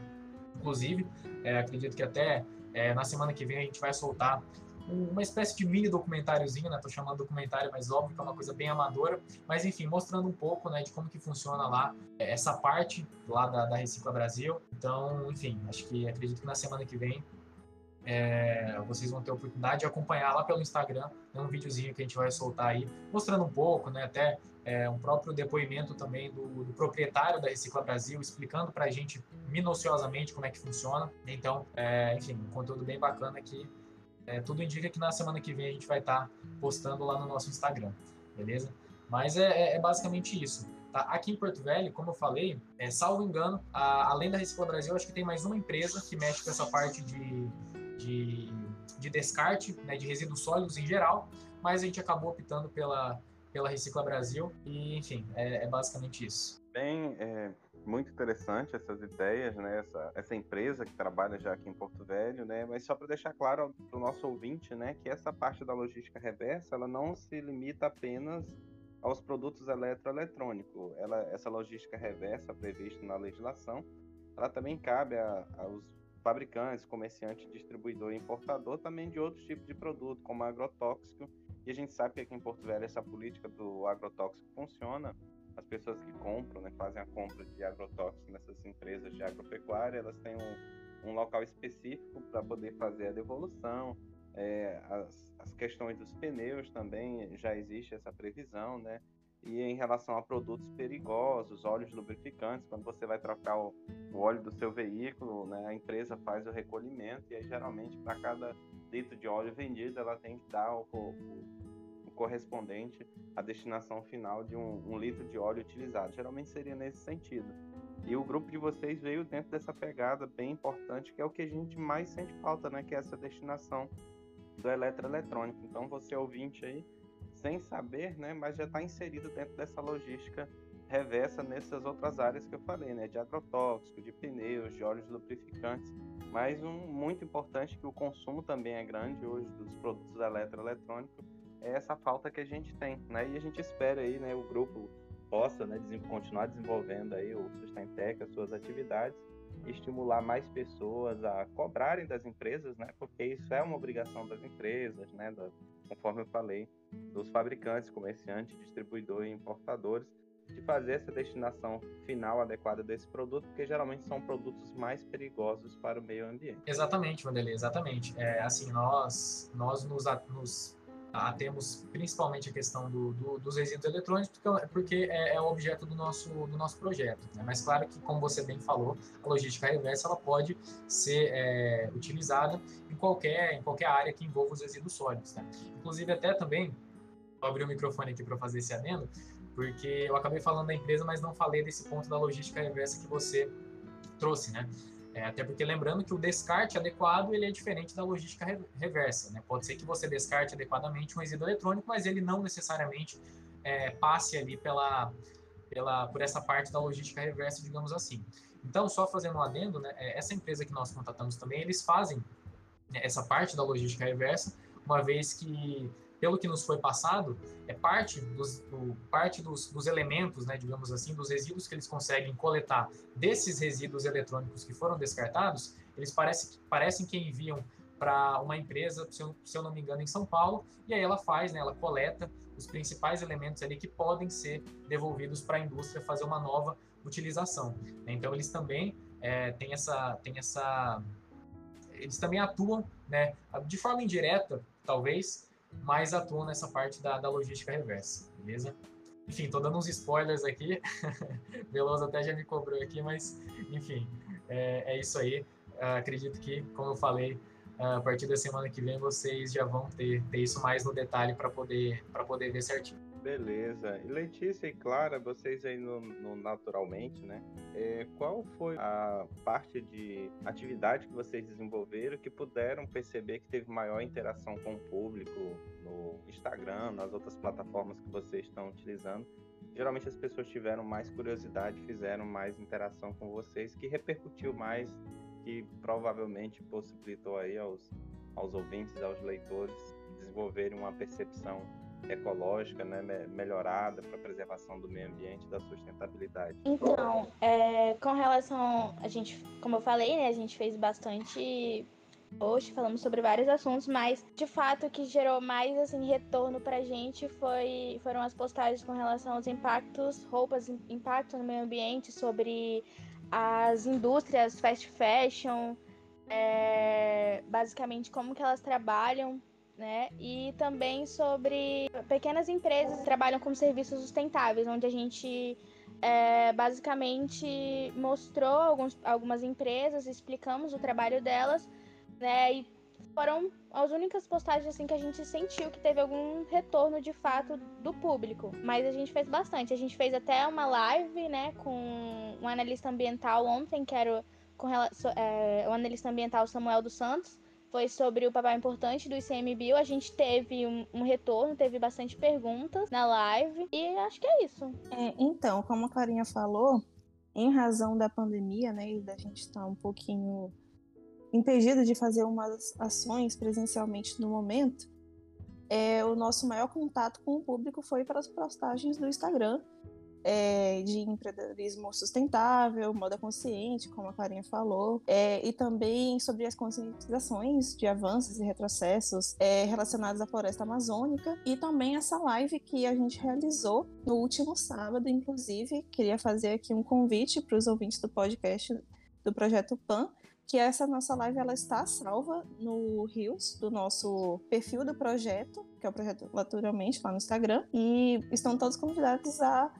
Inclusive, 0.57 1.07
é, 1.43 1.59
acredito 1.59 1.95
que 1.95 2.03
até 2.03 2.45
é, 2.73 2.93
na 2.93 3.05
semana 3.05 3.33
que 3.33 3.45
vem 3.45 3.57
a 3.57 3.61
gente 3.61 3.79
vai 3.79 3.93
soltar 3.93 4.43
uma 4.89 5.21
espécie 5.21 5.55
de 5.55 5.65
mini 5.65 5.89
documentáriozinho, 5.89 6.69
né? 6.69 6.79
Tô 6.81 6.89
chamando 6.89 7.17
documentário, 7.17 7.69
mas 7.71 7.91
óbvio 7.91 8.15
que 8.15 8.19
é 8.19 8.23
uma 8.23 8.33
coisa 8.33 8.53
bem 8.53 8.69
amadora. 8.69 9.19
Mas 9.47 9.65
enfim, 9.65 9.87
mostrando 9.87 10.27
um 10.27 10.31
pouco, 10.31 10.69
né, 10.69 10.83
de 10.83 10.91
como 10.91 11.09
que 11.09 11.19
funciona 11.19 11.67
lá 11.67 11.95
é, 12.17 12.31
essa 12.31 12.53
parte 12.53 13.07
lá 13.27 13.47
da, 13.47 13.65
da 13.65 13.75
Recicla 13.75 14.11
Brasil. 14.11 14.61
Então, 14.73 15.31
enfim, 15.31 15.59
acho 15.67 15.85
que 15.87 16.07
acredito 16.07 16.41
que 16.41 16.47
na 16.47 16.55
semana 16.55 16.85
que 16.85 16.97
vem 16.97 17.23
é, 18.05 18.79
vocês 18.87 19.11
vão 19.11 19.21
ter 19.21 19.31
a 19.31 19.33
oportunidade 19.33 19.81
de 19.81 19.85
acompanhar 19.85 20.33
lá 20.33 20.43
pelo 20.43 20.61
Instagram, 20.61 21.09
né, 21.33 21.41
um 21.41 21.47
videozinho 21.47 21.93
que 21.93 22.01
a 22.01 22.05
gente 22.05 22.15
vai 22.15 22.31
soltar 22.31 22.67
aí, 22.67 22.87
mostrando 23.11 23.43
um 23.43 23.49
pouco, 23.49 23.89
né, 23.89 24.03
até 24.03 24.39
é, 24.63 24.89
um 24.89 24.97
próprio 24.97 25.33
depoimento 25.33 25.93
também 25.93 26.31
do, 26.31 26.63
do, 26.63 26.73
proprietário 26.73 27.41
da 27.41 27.47
Recicla 27.47 27.81
Brasil, 27.81 28.21
explicando 28.21 28.71
para 28.71 28.85
a 28.85 28.89
gente 28.89 29.23
minuciosamente 29.47 30.33
como 30.33 30.45
é 30.45 30.49
que 30.49 30.59
funciona. 30.59 31.11
Então, 31.25 31.65
é, 31.75 32.15
enfim, 32.15 32.33
um 32.33 32.51
conteúdo 32.51 32.85
bem 32.85 32.99
bacana 32.99 33.41
que 33.41 33.67
é, 34.25 34.41
tudo 34.41 34.61
indica 34.61 34.89
que 34.89 34.99
na 34.99 35.11
semana 35.11 35.39
que 35.39 35.53
vem 35.53 35.69
a 35.69 35.71
gente 35.71 35.87
vai 35.87 35.99
estar 35.99 36.27
tá 36.27 36.29
postando 36.59 37.03
lá 37.03 37.19
no 37.19 37.27
nosso 37.27 37.49
Instagram, 37.49 37.91
beleza? 38.35 38.73
Mas 39.09 39.35
é, 39.35 39.49
é, 39.49 39.75
é, 39.75 39.79
basicamente 39.79 40.41
isso. 40.41 40.69
Tá? 40.91 41.01
Aqui 41.01 41.31
em 41.31 41.35
Porto 41.35 41.61
Velho, 41.61 41.91
como 41.91 42.11
eu 42.11 42.13
falei, 42.13 42.61
é, 42.77 42.89
salvo 42.89 43.23
engano, 43.23 43.63
a, 43.73 44.09
além 44.09 44.31
da 44.31 44.37
Recicla 44.37 44.65
Brasil, 44.65 44.95
acho 44.95 45.07
que 45.07 45.13
tem 45.13 45.23
mais 45.23 45.43
uma 45.43 45.57
empresa 45.57 46.01
que 46.01 46.15
mexe 46.15 46.43
com 46.43 46.49
essa 46.49 46.65
parte 46.65 47.01
de, 47.01 47.49
de, 47.97 48.53
de 48.99 49.09
descarte, 49.09 49.73
né, 49.83 49.97
de 49.97 50.07
resíduos 50.07 50.41
sólidos 50.41 50.77
em 50.77 50.85
geral, 50.85 51.29
mas 51.61 51.83
a 51.83 51.85
gente 51.85 51.99
acabou 51.99 52.31
optando 52.31 52.69
pela, 52.69 53.21
pela 53.51 53.69
Recicla 53.69 54.03
Brasil 54.03 54.53
e, 54.65 54.97
enfim, 54.97 55.27
é, 55.35 55.65
é 55.65 55.67
basicamente 55.67 56.25
isso. 56.25 56.61
Bem, 56.73 57.15
é, 57.19 57.51
muito 57.85 58.11
interessante 58.11 58.75
essas 58.75 59.01
ideias, 59.01 59.55
né? 59.55 59.79
Essa, 59.79 60.11
essa 60.15 60.35
empresa 60.35 60.85
que 60.85 60.93
trabalha 60.93 61.39
já 61.39 61.53
aqui 61.53 61.69
em 61.69 61.73
Porto 61.73 62.03
Velho, 62.03 62.45
né? 62.45 62.65
Mas 62.65 62.83
só 62.83 62.95
para 62.95 63.07
deixar 63.07 63.33
claro 63.33 63.73
para 63.89 63.97
o 63.97 63.99
nosso 63.99 64.27
ouvinte, 64.27 64.73
né, 64.75 64.95
que 64.95 65.09
essa 65.09 65.31
parte 65.33 65.65
da 65.65 65.73
logística 65.73 66.19
reversa, 66.19 66.75
ela 66.75 66.87
não 66.87 67.15
se 67.15 67.39
limita 67.41 67.87
apenas 67.87 68.45
aos 69.01 69.19
produtos 69.19 69.67
eletroeletrônicos. 69.67 70.93
Ela, 70.97 71.21
essa 71.31 71.49
logística 71.49 71.97
reversa 71.97 72.53
prevista 72.53 73.03
na 73.05 73.15
legislação, 73.15 73.83
ela 74.37 74.49
também 74.49 74.77
cabe 74.77 75.17
a, 75.17 75.47
aos 75.57 75.83
fabricantes, 76.23 76.85
comerciantes, 76.85 77.51
distribuidor 77.51 78.13
e 78.13 78.17
importador 78.17 78.77
também 78.77 79.09
de 79.09 79.19
outros 79.19 79.43
tipos 79.45 79.65
de 79.65 79.73
produto, 79.73 80.21
como 80.21 80.43
agrotóxico. 80.43 81.27
E 81.65 81.71
a 81.71 81.73
gente 81.73 81.93
sabe 81.93 82.13
que 82.13 82.21
aqui 82.21 82.33
em 82.33 82.39
Porto 82.39 82.63
Velho 82.63 82.85
essa 82.85 83.01
política 83.01 83.49
do 83.49 83.87
agrotóxico 83.87 84.47
funciona 84.53 85.15
as 85.61 85.65
pessoas 85.67 86.01
que 86.01 86.11
compram, 86.13 86.61
né, 86.61 86.71
fazem 86.71 87.01
a 87.01 87.05
compra 87.05 87.45
de 87.45 87.63
agrotóxicos 87.63 88.29
nessas 88.29 88.65
empresas 88.65 89.13
de 89.13 89.23
agropecuária, 89.23 89.99
elas 89.99 90.17
têm 90.19 90.35
um, 90.35 91.09
um 91.09 91.13
local 91.13 91.43
específico 91.43 92.21
para 92.31 92.43
poder 92.43 92.73
fazer 92.77 93.07
a 93.07 93.11
devolução. 93.11 93.95
É, 94.33 94.81
as, 94.89 95.35
as 95.39 95.53
questões 95.55 95.97
dos 95.97 96.11
pneus 96.13 96.69
também 96.71 97.37
já 97.37 97.55
existe 97.55 97.93
essa 97.93 98.11
previsão, 98.11 98.79
né? 98.79 99.01
E 99.43 99.59
em 99.59 99.75
relação 99.75 100.17
a 100.17 100.21
produtos 100.21 100.69
perigosos, 100.73 101.65
óleos 101.65 101.91
lubrificantes, 101.91 102.67
quando 102.67 102.83
você 102.83 103.05
vai 103.07 103.17
trocar 103.17 103.57
o, 103.57 103.73
o 104.13 104.19
óleo 104.19 104.41
do 104.41 104.51
seu 104.51 104.71
veículo, 104.71 105.47
né, 105.47 105.65
a 105.65 105.73
empresa 105.73 106.15
faz 106.17 106.45
o 106.45 106.51
recolhimento 106.51 107.23
e 107.31 107.35
aí 107.35 107.47
geralmente 107.47 107.97
para 107.97 108.19
cada 108.19 108.55
litro 108.91 109.17
de 109.17 109.27
óleo 109.27 109.51
vendido 109.53 109.99
ela 109.99 110.15
tem 110.17 110.37
que 110.37 110.47
dar 110.51 110.75
o, 110.75 110.85
o 110.93 111.60
correspondente 112.11 113.05
à 113.35 113.41
destinação 113.41 114.01
final 114.03 114.43
de 114.43 114.55
um, 114.55 114.81
um 114.87 114.97
litro 114.97 115.23
de 115.29 115.37
óleo 115.37 115.61
utilizado. 115.61 116.13
Geralmente 116.13 116.49
seria 116.49 116.75
nesse 116.75 116.97
sentido. 116.97 117.47
E 118.05 118.15
o 118.15 118.23
grupo 118.23 118.49
de 118.49 118.57
vocês 118.57 118.99
veio 119.01 119.23
dentro 119.23 119.51
dessa 119.51 119.73
pegada 119.73 120.25
bem 120.25 120.51
importante, 120.51 121.13
que 121.13 121.21
é 121.21 121.25
o 121.25 121.29
que 121.29 121.41
a 121.41 121.47
gente 121.47 121.77
mais 121.77 122.09
sente 122.09 122.33
falta, 122.35 122.69
né? 122.69 122.83
Que 122.83 122.95
é 122.95 122.97
essa 122.97 123.15
destinação 123.15 123.87
do 124.57 124.69
eletroeletrônico. 124.69 125.59
Então, 125.63 125.87
você 125.87 126.15
ouvinte 126.15 126.65
aí, 126.65 126.85
sem 127.33 127.59
saber, 127.59 128.17
né? 128.17 128.33
Mas 128.33 128.55
já 128.57 128.65
está 128.65 128.81
inserido 128.81 129.29
dentro 129.29 129.55
dessa 129.55 129.79
logística 129.81 130.49
reversa 130.87 131.41
nessas 131.41 131.85
outras 131.85 132.19
áreas 132.19 132.45
que 132.45 132.53
eu 132.53 132.59
falei, 132.59 132.93
né? 132.93 133.07
De 133.07 133.17
agrotóxico, 133.17 134.01
de 134.01 134.11
pneus, 134.11 134.73
de 134.73 134.83
óleos 134.83 135.07
lubrificantes. 135.09 135.89
Mas 136.31 136.61
um 136.61 136.87
muito 136.87 137.23
importante 137.23 137.77
que 137.77 137.85
o 137.85 137.93
consumo 137.93 138.43
também 138.43 138.73
é 138.73 138.83
grande 138.83 139.25
hoje 139.25 139.49
dos 139.51 139.73
produtos 139.75 140.19
eletroeletrônicos 140.19 141.30
é 141.61 141.71
essa 141.73 141.95
falta 141.95 142.29
que 142.29 142.41
a 142.41 142.45
gente 142.45 142.75
tem, 142.75 142.97
né? 143.09 143.29
E 143.29 143.37
a 143.37 143.39
gente 143.39 143.59
espera 143.61 144.01
aí, 144.01 144.19
né, 144.19 144.33
o 144.33 144.43
grupo 144.43 144.89
possa, 145.29 145.65
né, 145.65 145.79
continuar 146.09 146.47
desenvolvendo 146.47 147.13
aí 147.13 147.33
o 147.33 147.49
Sustentec, 147.59 148.21
as 148.21 148.29
suas 148.31 148.51
atividades 148.51 149.17
estimular 149.67 150.21
mais 150.21 150.47
pessoas 150.49 151.23
a 151.23 151.45
cobrarem 151.55 152.05
das 152.05 152.25
empresas, 152.25 152.77
né? 152.77 152.89
Porque 152.97 153.23
isso 153.23 153.53
é 153.53 153.61
uma 153.61 153.75
obrigação 153.75 154.27
das 154.27 154.43
empresas, 154.43 155.11
né? 155.13 155.31
Da, 155.31 155.49
conforme 155.87 156.21
eu 156.21 156.25
falei, 156.27 156.67
dos 157.13 157.29
fabricantes, 157.29 157.89
comerciantes, 157.89 158.57
distribuidores 158.57 159.29
e 159.29 159.33
importadores, 159.33 160.07
de 160.49 160.61
fazer 160.63 160.93
essa 160.93 161.11
destinação 161.11 161.79
final 162.05 162.41
adequada 162.41 162.83
desse 162.83 163.07
produto, 163.07 163.47
porque 163.47 163.65
geralmente 163.65 164.03
são 164.05 164.19
produtos 164.19 164.73
mais 164.73 165.01
perigosos 165.05 165.77
para 165.77 165.99
o 165.99 166.03
meio 166.03 166.27
ambiente. 166.27 166.61
Exatamente, 166.65 167.23
Vanderlei, 167.23 167.53
exatamente. 167.53 168.13
É, 168.19 168.41
assim, 168.41 168.69
nós, 168.71 169.49
nós 169.55 169.85
nos, 169.85 170.05
nos 170.29 170.77
ah, 171.13 171.33
temos 171.33 171.85
principalmente 171.91 172.49
a 172.49 172.53
questão 172.53 172.89
do, 172.89 173.13
do, 173.13 173.39
dos 173.39 173.57
resíduos 173.57 173.85
eletrônicos, 173.85 174.37
porque, 174.39 174.67
porque 174.67 174.95
é, 175.11 175.35
é, 175.35 175.41
o 175.41 175.45
objeto 175.45 175.85
do 175.85 175.93
nosso, 175.93 176.29
do 176.29 176.57
nosso 176.57 176.77
projeto. 176.77 177.27
Né? 177.35 177.43
Mas 177.45 177.61
claro 177.61 177.87
que, 177.87 177.99
como 177.99 178.19
você 178.19 178.43
bem 178.43 178.59
falou, 178.59 178.97
a 179.21 179.27
logística 179.27 179.67
reversa 179.67 180.07
ela 180.07 180.15
pode 180.15 180.57
ser 180.87 181.29
é, 181.33 181.89
utilizada 181.93 182.61
em 182.89 182.95
qualquer, 182.95 183.53
em 183.53 183.61
qualquer 183.61 183.87
área 183.87 184.13
que 184.13 184.23
envolva 184.23 184.53
os 184.53 184.61
resíduos 184.61 184.93
sólidos. 184.93 185.35
Né? 185.35 185.45
Inclusive, 185.77 186.11
até 186.13 186.33
também, 186.33 186.73
vou 187.41 187.49
abrir 187.49 187.63
o 187.63 187.67
microfone 187.67 188.11
aqui 188.11 188.23
para 188.23 188.37
fazer 188.37 188.59
esse 188.59 188.73
adendo, 188.73 189.09
porque 189.53 189.87
eu 189.87 190.15
acabei 190.15 190.39
falando 190.39 190.67
da 190.67 190.73
empresa, 190.73 191.03
mas 191.03 191.19
não 191.19 191.33
falei 191.33 191.61
desse 191.61 191.89
ponto 191.89 192.09
da 192.09 192.17
logística 192.17 192.61
reversa 192.61 193.01
que 193.01 193.07
você 193.07 193.51
trouxe, 194.17 194.51
né? 194.51 194.69
É, 195.13 195.25
até 195.25 195.43
porque 195.43 195.63
lembrando 195.65 196.03
que 196.03 196.13
o 196.13 196.17
descarte 196.17 196.77
adequado 196.77 197.33
ele 197.33 197.45
é 197.45 197.51
diferente 197.51 197.93
da 197.95 198.03
logística 198.03 198.45
reversa. 198.79 199.31
Né? 199.31 199.43
Pode 199.45 199.65
ser 199.65 199.75
que 199.75 199.83
você 199.83 200.07
descarte 200.07 200.55
adequadamente 200.55 201.17
um 201.17 201.21
resíduo 201.21 201.47
eletrônico, 201.47 201.85
mas 201.87 202.05
ele 202.05 202.21
não 202.21 202.41
necessariamente 202.41 203.19
é, 203.63 203.89
passe 203.91 204.37
ali 204.37 204.55
pela, 204.55 205.11
pela, 205.69 206.07
por 206.07 206.21
essa 206.21 206.41
parte 206.41 206.71
da 206.71 206.79
logística 206.79 207.19
reversa, 207.19 207.61
digamos 207.61 207.91
assim. 207.91 208.23
Então, 208.63 208.87
só 208.87 209.05
fazendo 209.07 209.37
um 209.37 209.41
adendo, 209.41 209.79
né, 209.79 209.93
é, 209.97 210.17
essa 210.17 210.33
empresa 210.33 210.63
que 210.65 210.71
nós 210.71 210.91
contatamos 210.91 211.35
também, 211.35 211.61
eles 211.61 211.81
fazem 211.81 212.23
né, 212.89 213.01
essa 213.03 213.23
parte 213.23 213.55
da 213.55 213.63
logística 213.63 214.05
reversa, 214.05 214.53
uma 214.85 215.01
vez 215.01 215.33
que 215.33 215.91
pelo 216.21 216.37
que 216.37 216.47
nos 216.47 216.63
foi 216.63 216.77
passado, 216.77 217.35
é 217.67 217.73
parte 217.73 218.21
dos, 218.21 218.59
do, 218.59 218.95
parte 219.09 219.41
dos, 219.41 219.71
dos 219.71 219.87
elementos, 219.87 220.45
né, 220.45 220.55
digamos 220.55 220.91
assim, 220.91 221.15
dos 221.15 221.31
resíduos 221.31 221.67
que 221.67 221.73
eles 221.73 221.87
conseguem 221.87 222.33
coletar 222.35 222.89
desses 223.15 223.59
resíduos 223.59 224.05
eletrônicos 224.05 224.63
que 224.63 224.71
foram 224.71 224.99
descartados, 224.99 225.75
eles 225.97 226.11
parecem, 226.11 226.59
parecem 226.69 227.07
que 227.07 227.17
enviam 227.17 227.63
para 227.97 228.39
uma 228.39 228.55
empresa, 228.55 229.07
se 229.09 229.23
eu, 229.23 229.35
se 229.43 229.57
eu, 229.57 229.63
não 229.63 229.73
me 229.73 229.81
engano, 229.81 230.01
em 230.01 230.07
São 230.07 230.23
Paulo, 230.23 230.63
e 230.87 230.93
aí 230.93 231.01
ela 231.01 231.17
faz, 231.17 231.53
né, 231.53 231.59
ela 231.59 231.73
coleta 231.73 232.31
os 232.55 232.67
principais 232.67 233.23
elementos 233.23 233.63
ali 233.63 233.75
que 233.75 233.87
podem 233.87 234.29
ser 234.29 234.63
devolvidos 234.87 235.41
para 235.41 235.57
a 235.57 235.59
indústria 235.59 236.03
fazer 236.03 236.23
uma 236.23 236.39
nova 236.39 236.77
utilização. 237.03 237.75
Então 238.05 238.31
eles 238.33 238.49
também 238.49 238.95
é, 239.21 239.51
têm 239.53 239.73
essa, 239.73 240.19
têm 240.23 240.37
essa, 240.37 241.01
eles 241.93 242.19
também 242.19 242.39
atuam, 242.39 242.85
né, 243.09 243.33
de 243.65 243.77
forma 243.77 244.03
indireta, 244.03 244.63
talvez, 244.85 245.50
mais 245.83 246.13
atuam 246.13 246.45
nessa 246.45 246.67
parte 246.67 247.01
da, 247.01 247.17
da 247.17 247.29
logística 247.29 247.71
reversa, 247.71 248.29
beleza? 248.39 248.75
Enfim, 249.27 249.49
tô 249.49 249.59
dando 249.59 249.77
uns 249.77 249.87
spoilers 249.87 250.43
aqui. 250.43 250.81
Veloso 251.71 252.05
até 252.05 252.23
já 252.23 252.33
me 252.33 252.43
cobrou 252.43 252.81
aqui, 252.81 253.01
mas 253.01 253.39
enfim, 253.71 254.07
é, 254.49 254.95
é 254.95 254.99
isso 254.99 255.17
aí. 255.19 255.45
Uh, 255.77 255.97
acredito 255.97 256.39
que, 256.39 256.61
como 256.75 256.91
eu 256.91 256.95
falei, 256.95 257.33
uh, 257.79 257.97
a 257.97 258.01
partir 258.01 258.27
da 258.27 258.35
semana 258.35 258.69
que 258.69 258.81
vem 258.81 258.99
vocês 258.99 259.51
já 259.53 259.65
vão 259.65 259.89
ter, 259.89 260.21
ter 260.29 260.39
isso 260.39 260.61
mais 260.61 260.83
no 260.83 260.93
detalhe 260.93 261.33
para 261.33 261.49
poder, 261.49 262.03
poder 262.27 262.51
ver 262.51 262.61
certinho. 262.61 263.10
Beleza. 263.21 264.01
Letícia 264.03 264.67
e 264.67 264.73
Clara, 264.73 265.19
vocês 265.19 265.63
aí 265.63 265.77
no, 265.77 266.01
no 266.01 266.35
Naturalmente, 266.35 267.23
né? 267.23 267.43
É, 267.75 268.07
qual 268.17 268.43
foi 268.57 268.75
a 268.77 269.27
parte 269.45 269.79
de 269.79 270.31
atividade 270.43 271.07
que 271.07 271.13
vocês 271.13 271.45
desenvolveram 271.45 272.17
que 272.17 272.31
puderam 272.31 272.87
perceber 272.87 273.39
que 273.39 273.47
teve 273.47 273.69
maior 273.69 274.01
interação 274.01 274.57
com 274.57 274.73
o 274.73 274.79
público 274.79 275.39
no 275.83 276.19
Instagram, 276.27 276.93
nas 276.93 277.13
outras 277.13 277.37
plataformas 277.37 277.99
que 277.99 278.09
vocês 278.09 278.47
estão 278.47 278.69
utilizando? 278.69 279.25
Geralmente 279.75 280.09
as 280.09 280.17
pessoas 280.17 280.47
tiveram 280.47 280.83
mais 280.83 281.09
curiosidade, 281.11 281.79
fizeram 281.81 282.25
mais 282.25 282.59
interação 282.59 283.13
com 283.13 283.29
vocês, 283.29 283.75
que 283.75 283.87
repercutiu 283.87 284.51
mais, 284.51 284.89
que 285.43 285.63
provavelmente 285.81 286.61
possibilitou 286.63 287.37
aí 287.37 287.57
aos, 287.57 287.89
aos 288.35 288.53
ouvintes, 288.55 289.01
aos 289.01 289.21
leitores 289.21 289.95
desenvolverem 290.17 290.77
uma 290.77 290.91
percepção 290.91 291.61
ecológica, 292.09 292.83
né, 292.83 293.01
melhorada 293.29 294.01
para 294.01 294.17
a 294.17 294.21
preservação 294.21 294.79
do 294.79 294.87
meio 294.87 295.07
ambiente 295.07 295.45
e 295.45 295.49
da 295.49 295.59
sustentabilidade? 295.61 296.57
Então, 296.65 297.31
é, 297.39 297.93
com 297.95 298.13
relação 298.13 298.95
a 299.01 299.07
gente, 299.07 299.37
como 299.61 299.77
eu 299.77 299.81
falei, 299.81 300.15
né, 300.15 300.27
a 300.27 300.33
gente 300.33 300.57
fez 300.57 300.75
bastante 300.75 301.85
Hoje 302.39 302.71
falamos 302.71 303.01
sobre 303.01 303.21
vários 303.21 303.47
assuntos, 303.49 303.87
mas 303.87 304.25
de 304.35 304.47
fato 304.47 304.85
o 304.85 304.89
que 304.89 305.03
gerou 305.03 305.41
mais 305.41 305.77
assim 305.77 306.05
retorno 306.05 306.61
pra 306.61 306.81
gente 306.81 307.27
foi 307.27 307.99
foram 308.03 308.21
as 308.21 308.33
postagens 308.33 308.81
com 308.81 308.93
relação 308.93 309.33
aos 309.33 309.47
impactos, 309.47 310.23
roupas 310.25 310.69
impacto 310.89 311.37
no 311.37 311.43
meio 311.43 311.63
ambiente, 311.63 312.11
sobre 312.11 312.83
as 313.29 313.85
indústrias 313.85 314.59
fast 314.59 314.89
fashion, 314.91 315.75
é, 316.29 317.43
basicamente 317.47 318.09
como 318.09 318.33
que 318.33 318.41
elas 318.41 318.61
trabalham, 318.61 319.41
né? 319.81 320.09
E 320.19 320.53
também 320.59 321.07
sobre 321.07 321.89
pequenas 322.07 322.47
empresas 322.47 322.99
que 322.99 323.03
trabalham 323.03 323.39
com 323.39 323.53
serviços 323.55 323.99
sustentáveis, 323.99 324.67
onde 324.67 324.85
a 324.85 324.91
gente 324.91 325.57
é, 325.99 326.53
basicamente 326.53 327.91
mostrou 327.95 328.59
alguns, 328.69 328.95
algumas 329.03 329.41
empresas, 329.41 330.05
explicamos 330.05 330.71
o 330.71 330.77
trabalho 330.77 331.19
delas, 331.19 331.67
né? 332.19 332.53
E 332.53 332.65
foram 333.15 333.51
as 333.71 333.91
únicas 333.91 334.27
postagens 334.27 334.67
assim 334.67 334.85
que 334.85 334.93
a 334.93 334.99
gente 334.99 335.25
sentiu 335.25 335.71
que 335.71 335.79
teve 335.79 335.99
algum 335.99 336.45
retorno 336.45 337.01
de 337.01 337.11
fato 337.11 337.57
do 337.81 337.91
público. 337.91 338.51
Mas 338.63 338.85
a 338.85 338.91
gente 338.91 339.11
fez 339.11 339.27
bastante. 339.27 339.73
A 339.73 339.77
gente 339.77 339.97
fez 339.97 340.13
até 340.13 340.45
uma 340.45 340.67
live, 340.67 341.27
né, 341.27 341.53
com 341.63 342.37
um 342.39 342.47
analista 342.47 342.87
ambiental 342.87 343.47
ontem, 343.47 343.83
que 343.83 343.95
era 343.95 344.23
com 344.55 344.69
é, 344.69 345.65
o 345.67 345.71
analista 345.73 346.07
ambiental 346.09 346.45
Samuel 346.45 346.83
dos 346.83 346.93
Santos. 346.93 347.40
Foi 347.71 347.87
sobre 347.87 348.27
o 348.27 348.31
papel 348.31 348.57
importante 348.57 349.07
do 349.07 349.15
ICMBio. 349.15 349.77
A 349.77 349.83
gente 349.83 350.11
teve 350.11 350.67
um, 350.67 350.85
um 350.93 351.03
retorno, 351.03 351.55
teve 351.55 351.79
bastante 351.79 352.17
perguntas 352.17 352.91
na 352.91 353.05
live. 353.05 353.67
E 353.71 353.87
acho 353.99 354.19
que 354.19 354.27
é 354.27 354.43
isso. 354.43 354.65
É, 354.91 355.13
então, 355.17 355.63
como 355.63 355.85
a 355.85 355.89
Clarinha 355.89 356.25
falou, 356.25 356.83
em 357.33 357.49
razão 357.53 357.97
da 357.97 358.09
pandemia, 358.09 358.73
né, 358.73 358.91
e 358.91 358.99
da 358.99 359.15
gente 359.15 359.41
estar 359.41 359.61
tá 359.61 359.65
um 359.65 359.75
pouquinho 359.75 360.51
impedido 361.31 361.85
de 361.85 361.95
fazer 361.95 362.25
umas 362.25 362.77
ações 362.77 363.37
presencialmente 363.37 364.19
no 364.19 364.29
momento, 364.29 364.89
é, 365.69 366.03
o 366.03 366.13
nosso 366.13 366.45
maior 366.45 366.67
contato 366.67 367.21
com 367.23 367.37
o 367.37 367.41
público 367.41 367.81
foi 367.81 368.03
para 368.03 368.19
as 368.19 368.27
postagens 368.27 368.97
do 368.97 369.07
Instagram 369.07 369.61
é, 370.23 370.81
de 370.83 370.99
empreendedorismo 370.99 371.93
sustentável, 371.93 372.93
moda 372.93 373.17
consciente, 373.17 373.89
como 373.89 374.07
a 374.07 374.13
Clarinha 374.13 374.43
falou, 374.43 375.01
é, 375.07 375.45
e 375.45 375.53
também 375.53 376.19
sobre 376.19 376.45
as 376.45 376.55
conscientizações 376.55 377.75
de 377.75 377.87
avanços 377.87 378.39
e 378.39 378.43
retrocessos 378.43 379.35
é, 379.39 379.65
relacionados 379.65 380.21
à 380.21 380.25
floresta 380.25 380.63
amazônica, 380.63 381.37
e 381.45 381.57
também 381.57 381.95
essa 381.95 382.17
live 382.17 382.59
que 382.59 382.85
a 382.85 382.95
gente 382.95 383.19
realizou 383.19 383.87
no 384.05 384.15
último 384.15 384.55
sábado, 384.55 385.07
inclusive, 385.07 385.83
queria 385.91 386.17
fazer 386.17 386.53
aqui 386.53 386.73
um 386.73 386.83
convite 386.83 387.41
para 387.41 387.57
os 387.57 387.67
ouvintes 387.67 387.99
do 387.99 388.09
podcast 388.09 388.77
do 389.23 389.33
Projeto 389.33 389.77
PAN, 389.87 390.09
que 390.47 390.57
essa 390.57 390.85
nossa 390.85 391.15
live 391.15 391.37
ela 391.37 391.53
está 391.53 391.85
salva 391.85 392.45
no 392.59 393.05
Rios, 393.05 393.57
do 393.57 393.71
nosso 393.71 394.41
perfil 394.49 394.83
do 394.83 394.93
projeto, 394.93 395.65
que 395.79 395.85
é 395.85 395.89
o 395.89 395.93
projeto 395.93 396.29
Naturalmente, 396.33 396.99
lá 397.01 397.11
no 397.11 397.17
Instagram, 397.17 397.63
e 397.73 398.19
estão 398.31 398.57
todos 398.57 398.75
convidados 398.75 399.39
a 399.39 399.73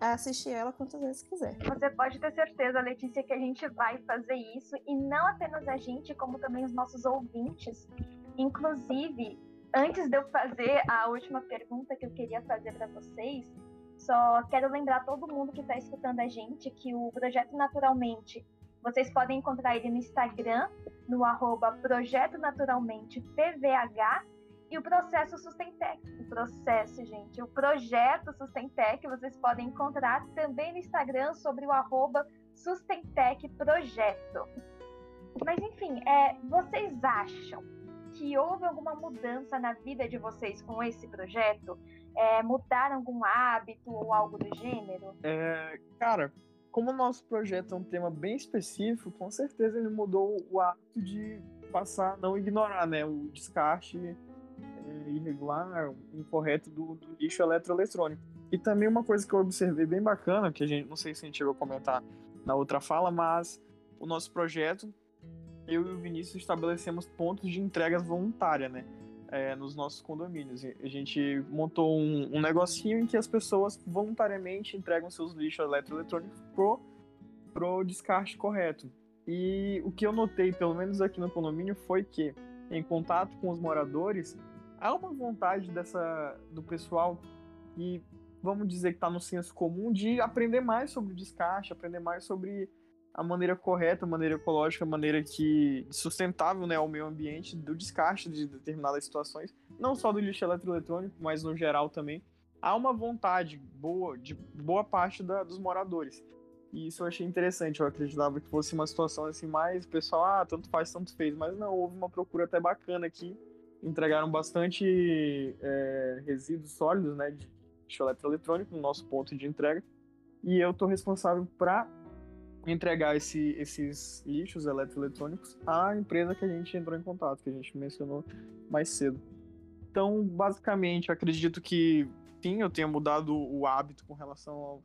assistir 0.00 0.50
ela 0.50 0.72
quantas 0.72 1.00
vezes 1.00 1.22
quiser. 1.22 1.56
Você 1.58 1.90
pode 1.90 2.18
ter 2.18 2.32
certeza, 2.32 2.80
Letícia, 2.80 3.22
que 3.22 3.32
a 3.32 3.38
gente 3.38 3.66
vai 3.68 3.98
fazer 3.98 4.34
isso, 4.34 4.76
e 4.86 4.94
não 4.94 5.26
apenas 5.28 5.66
a 5.68 5.76
gente, 5.76 6.14
como 6.14 6.38
também 6.38 6.64
os 6.64 6.72
nossos 6.72 7.04
ouvintes. 7.04 7.88
Inclusive, 8.36 9.38
antes 9.74 10.08
de 10.08 10.16
eu 10.16 10.28
fazer 10.30 10.82
a 10.88 11.08
última 11.08 11.40
pergunta 11.42 11.96
que 11.96 12.06
eu 12.06 12.10
queria 12.10 12.42
fazer 12.42 12.72
para 12.74 12.86
vocês, 12.88 13.52
só 13.96 14.42
quero 14.50 14.70
lembrar 14.70 15.04
todo 15.04 15.32
mundo 15.32 15.52
que 15.52 15.60
está 15.60 15.76
escutando 15.76 16.20
a 16.20 16.28
gente 16.28 16.70
que 16.70 16.94
o 16.94 17.10
Projeto 17.12 17.56
Naturalmente 17.56 18.44
vocês 18.84 19.10
podem 19.10 19.38
encontrar 19.38 19.76
ele 19.76 19.88
no 19.88 19.96
Instagram, 19.96 20.68
no 21.08 21.24
arroba 21.24 21.72
Projeto 21.72 22.36
Naturalmente 22.36 23.18
PVH, 23.18 24.26
e 24.70 24.78
o 24.78 24.82
processo 24.82 25.38
Sustentec. 25.38 26.00
O 26.20 26.24
processo, 26.24 27.04
gente, 27.04 27.42
o 27.42 27.46
projeto 27.46 28.32
Sustentec, 28.32 29.06
vocês 29.06 29.36
podem 29.36 29.68
encontrar 29.68 30.26
também 30.34 30.72
no 30.72 30.78
Instagram 30.78 31.34
sobre 31.34 31.66
o 31.66 31.72
arroba 31.72 32.26
Sustentec 32.54 33.48
Projeto. 33.50 34.48
Mas 35.44 35.58
enfim, 35.58 36.00
é, 36.08 36.36
vocês 36.44 37.02
acham 37.02 37.62
que 38.12 38.36
houve 38.38 38.64
alguma 38.64 38.94
mudança 38.94 39.58
na 39.58 39.72
vida 39.72 40.08
de 40.08 40.16
vocês 40.18 40.62
com 40.62 40.82
esse 40.82 41.06
projeto? 41.08 41.78
É, 42.16 42.42
mudaram 42.42 42.96
algum 42.96 43.24
hábito 43.24 43.90
ou 43.90 44.12
algo 44.12 44.38
do 44.38 44.56
gênero? 44.56 45.16
É, 45.22 45.80
cara, 45.98 46.32
como 46.70 46.90
o 46.90 46.94
nosso 46.94 47.24
projeto 47.24 47.74
é 47.74 47.76
um 47.76 47.82
tema 47.84 48.10
bem 48.10 48.36
específico, 48.36 49.10
com 49.10 49.30
certeza 49.30 49.78
ele 49.78 49.88
mudou 49.88 50.36
o 50.50 50.60
hábito 50.60 51.02
de 51.02 51.40
passar, 51.72 52.16
não 52.18 52.38
ignorar, 52.38 52.86
né, 52.86 53.04
o 53.04 53.28
descarte 53.32 54.16
irregular, 55.08 55.92
incorreto 56.12 56.70
do, 56.70 56.94
do 56.94 57.16
lixo 57.18 57.42
eletroeletrônico. 57.42 58.22
E 58.50 58.58
também 58.58 58.88
uma 58.88 59.02
coisa 59.02 59.26
que 59.26 59.32
eu 59.32 59.40
observei 59.40 59.86
bem 59.86 60.02
bacana, 60.02 60.52
que 60.52 60.62
a 60.62 60.66
gente, 60.66 60.88
não 60.88 60.96
sei 60.96 61.14
se 61.14 61.24
a 61.24 61.26
gente 61.26 61.38
chegou 61.38 61.52
a 61.52 61.56
comentar 61.56 62.02
na 62.44 62.54
outra 62.54 62.80
fala, 62.80 63.10
mas 63.10 63.60
o 63.98 64.06
nosso 64.06 64.30
projeto, 64.32 64.92
eu 65.66 65.86
e 65.86 65.92
o 65.92 65.98
Vinícius 65.98 66.36
estabelecemos 66.36 67.06
pontos 67.06 67.50
de 67.50 67.60
entregas 67.60 68.02
voluntária, 68.02 68.68
né? 68.68 68.84
é, 69.34 69.56
nos 69.56 69.74
nossos 69.74 70.00
condomínios. 70.00 70.64
A 70.64 70.86
gente 70.86 71.44
montou 71.50 71.98
um, 71.98 72.36
um, 72.36 72.40
negocinho 72.40 73.00
em 73.00 73.06
que 73.06 73.16
as 73.16 73.26
pessoas 73.26 73.82
voluntariamente 73.84 74.76
entregam 74.76 75.10
seus 75.10 75.32
lixos 75.32 75.64
eletroeletrônicos 75.64 76.40
pro, 76.54 76.80
pro 77.52 77.82
descarte 77.82 78.36
correto. 78.36 78.88
E 79.26 79.82
o 79.84 79.90
que 79.90 80.06
eu 80.06 80.12
notei, 80.12 80.52
pelo 80.52 80.72
menos 80.72 81.00
aqui 81.00 81.18
no 81.18 81.28
condomínio, 81.28 81.74
foi 81.74 82.04
que, 82.04 82.32
em 82.70 82.82
contato 82.82 83.36
com 83.38 83.50
os 83.50 83.58
moradores, 83.58 84.38
há 84.84 84.94
uma 84.94 85.12
vontade 85.14 85.70
dessa 85.70 86.38
do 86.50 86.62
pessoal 86.62 87.18
que, 87.74 88.04
vamos 88.42 88.68
dizer 88.68 88.90
que 88.90 88.98
está 88.98 89.08
no 89.08 89.18
senso 89.18 89.54
comum, 89.54 89.90
de 89.90 90.20
aprender 90.20 90.60
mais 90.60 90.90
sobre 90.90 91.14
descarte, 91.14 91.72
aprender 91.72 92.00
mais 92.00 92.24
sobre 92.24 92.68
a 93.14 93.22
maneira 93.22 93.56
correta, 93.56 94.04
a 94.04 94.08
maneira 94.08 94.34
ecológica, 94.34 94.84
a 94.84 94.86
maneira 94.86 95.22
que 95.22 95.86
sustentável, 95.90 96.66
né, 96.66 96.76
ao 96.76 96.86
meio 96.86 97.06
ambiente 97.06 97.56
do 97.56 97.74
descarte 97.74 98.28
de 98.28 98.46
determinadas 98.46 99.04
situações, 99.06 99.54
não 99.78 99.94
só 99.94 100.12
do 100.12 100.20
lixo 100.20 100.44
eletroeletrônico, 100.44 101.16
mas 101.18 101.42
no 101.42 101.56
geral 101.56 101.88
também. 101.88 102.22
Há 102.60 102.74
uma 102.76 102.92
vontade 102.92 103.56
boa 103.56 104.18
de 104.18 104.34
boa 104.34 104.84
parte 104.84 105.22
da, 105.22 105.42
dos 105.42 105.58
moradores. 105.58 106.22
E 106.72 106.88
isso 106.88 107.02
eu 107.02 107.06
achei 107.06 107.26
interessante. 107.26 107.80
Eu 107.80 107.86
acreditava 107.86 108.40
que 108.40 108.48
fosse 108.48 108.74
uma 108.74 108.86
situação 108.86 109.26
assim 109.26 109.46
mais 109.46 109.86
pessoal, 109.86 110.24
ah, 110.24 110.46
tanto 110.46 110.68
faz, 110.68 110.92
tanto 110.92 111.14
fez, 111.14 111.34
mas 111.36 111.56
não, 111.56 111.72
houve 111.72 111.96
uma 111.96 112.08
procura 112.10 112.44
até 112.44 112.58
bacana 112.58 113.06
aqui. 113.06 113.38
Entregaram 113.84 114.30
bastante 114.30 115.54
é, 115.60 116.22
resíduos 116.26 116.72
sólidos, 116.72 117.16
né, 117.16 117.30
de 117.30 117.48
lixo 117.84 118.02
eletroeletrônico 118.02 118.74
no 118.74 118.80
nosso 118.80 119.06
ponto 119.06 119.36
de 119.36 119.46
entrega. 119.46 119.82
E 120.42 120.58
eu 120.58 120.72
tô 120.72 120.86
responsável 120.86 121.46
para 121.58 121.86
entregar 122.66 123.14
esse, 123.14 123.50
esses 123.58 124.22
lixos 124.26 124.66
eletroeletrônicos 124.66 125.58
à 125.66 125.96
empresa 125.96 126.34
que 126.34 126.44
a 126.44 126.48
gente 126.48 126.76
entrou 126.76 126.98
em 126.98 127.02
contato, 127.02 127.42
que 127.42 127.50
a 127.50 127.52
gente 127.52 127.76
mencionou 127.76 128.24
mais 128.70 128.88
cedo. 128.88 129.20
Então, 129.90 130.24
basicamente, 130.24 131.12
acredito 131.12 131.60
que 131.60 132.08
sim, 132.42 132.62
eu 132.62 132.70
tenha 132.70 132.88
mudado 132.88 133.36
o 133.36 133.66
hábito 133.66 134.04
com 134.06 134.14
relação 134.14 134.54
ao 134.54 134.82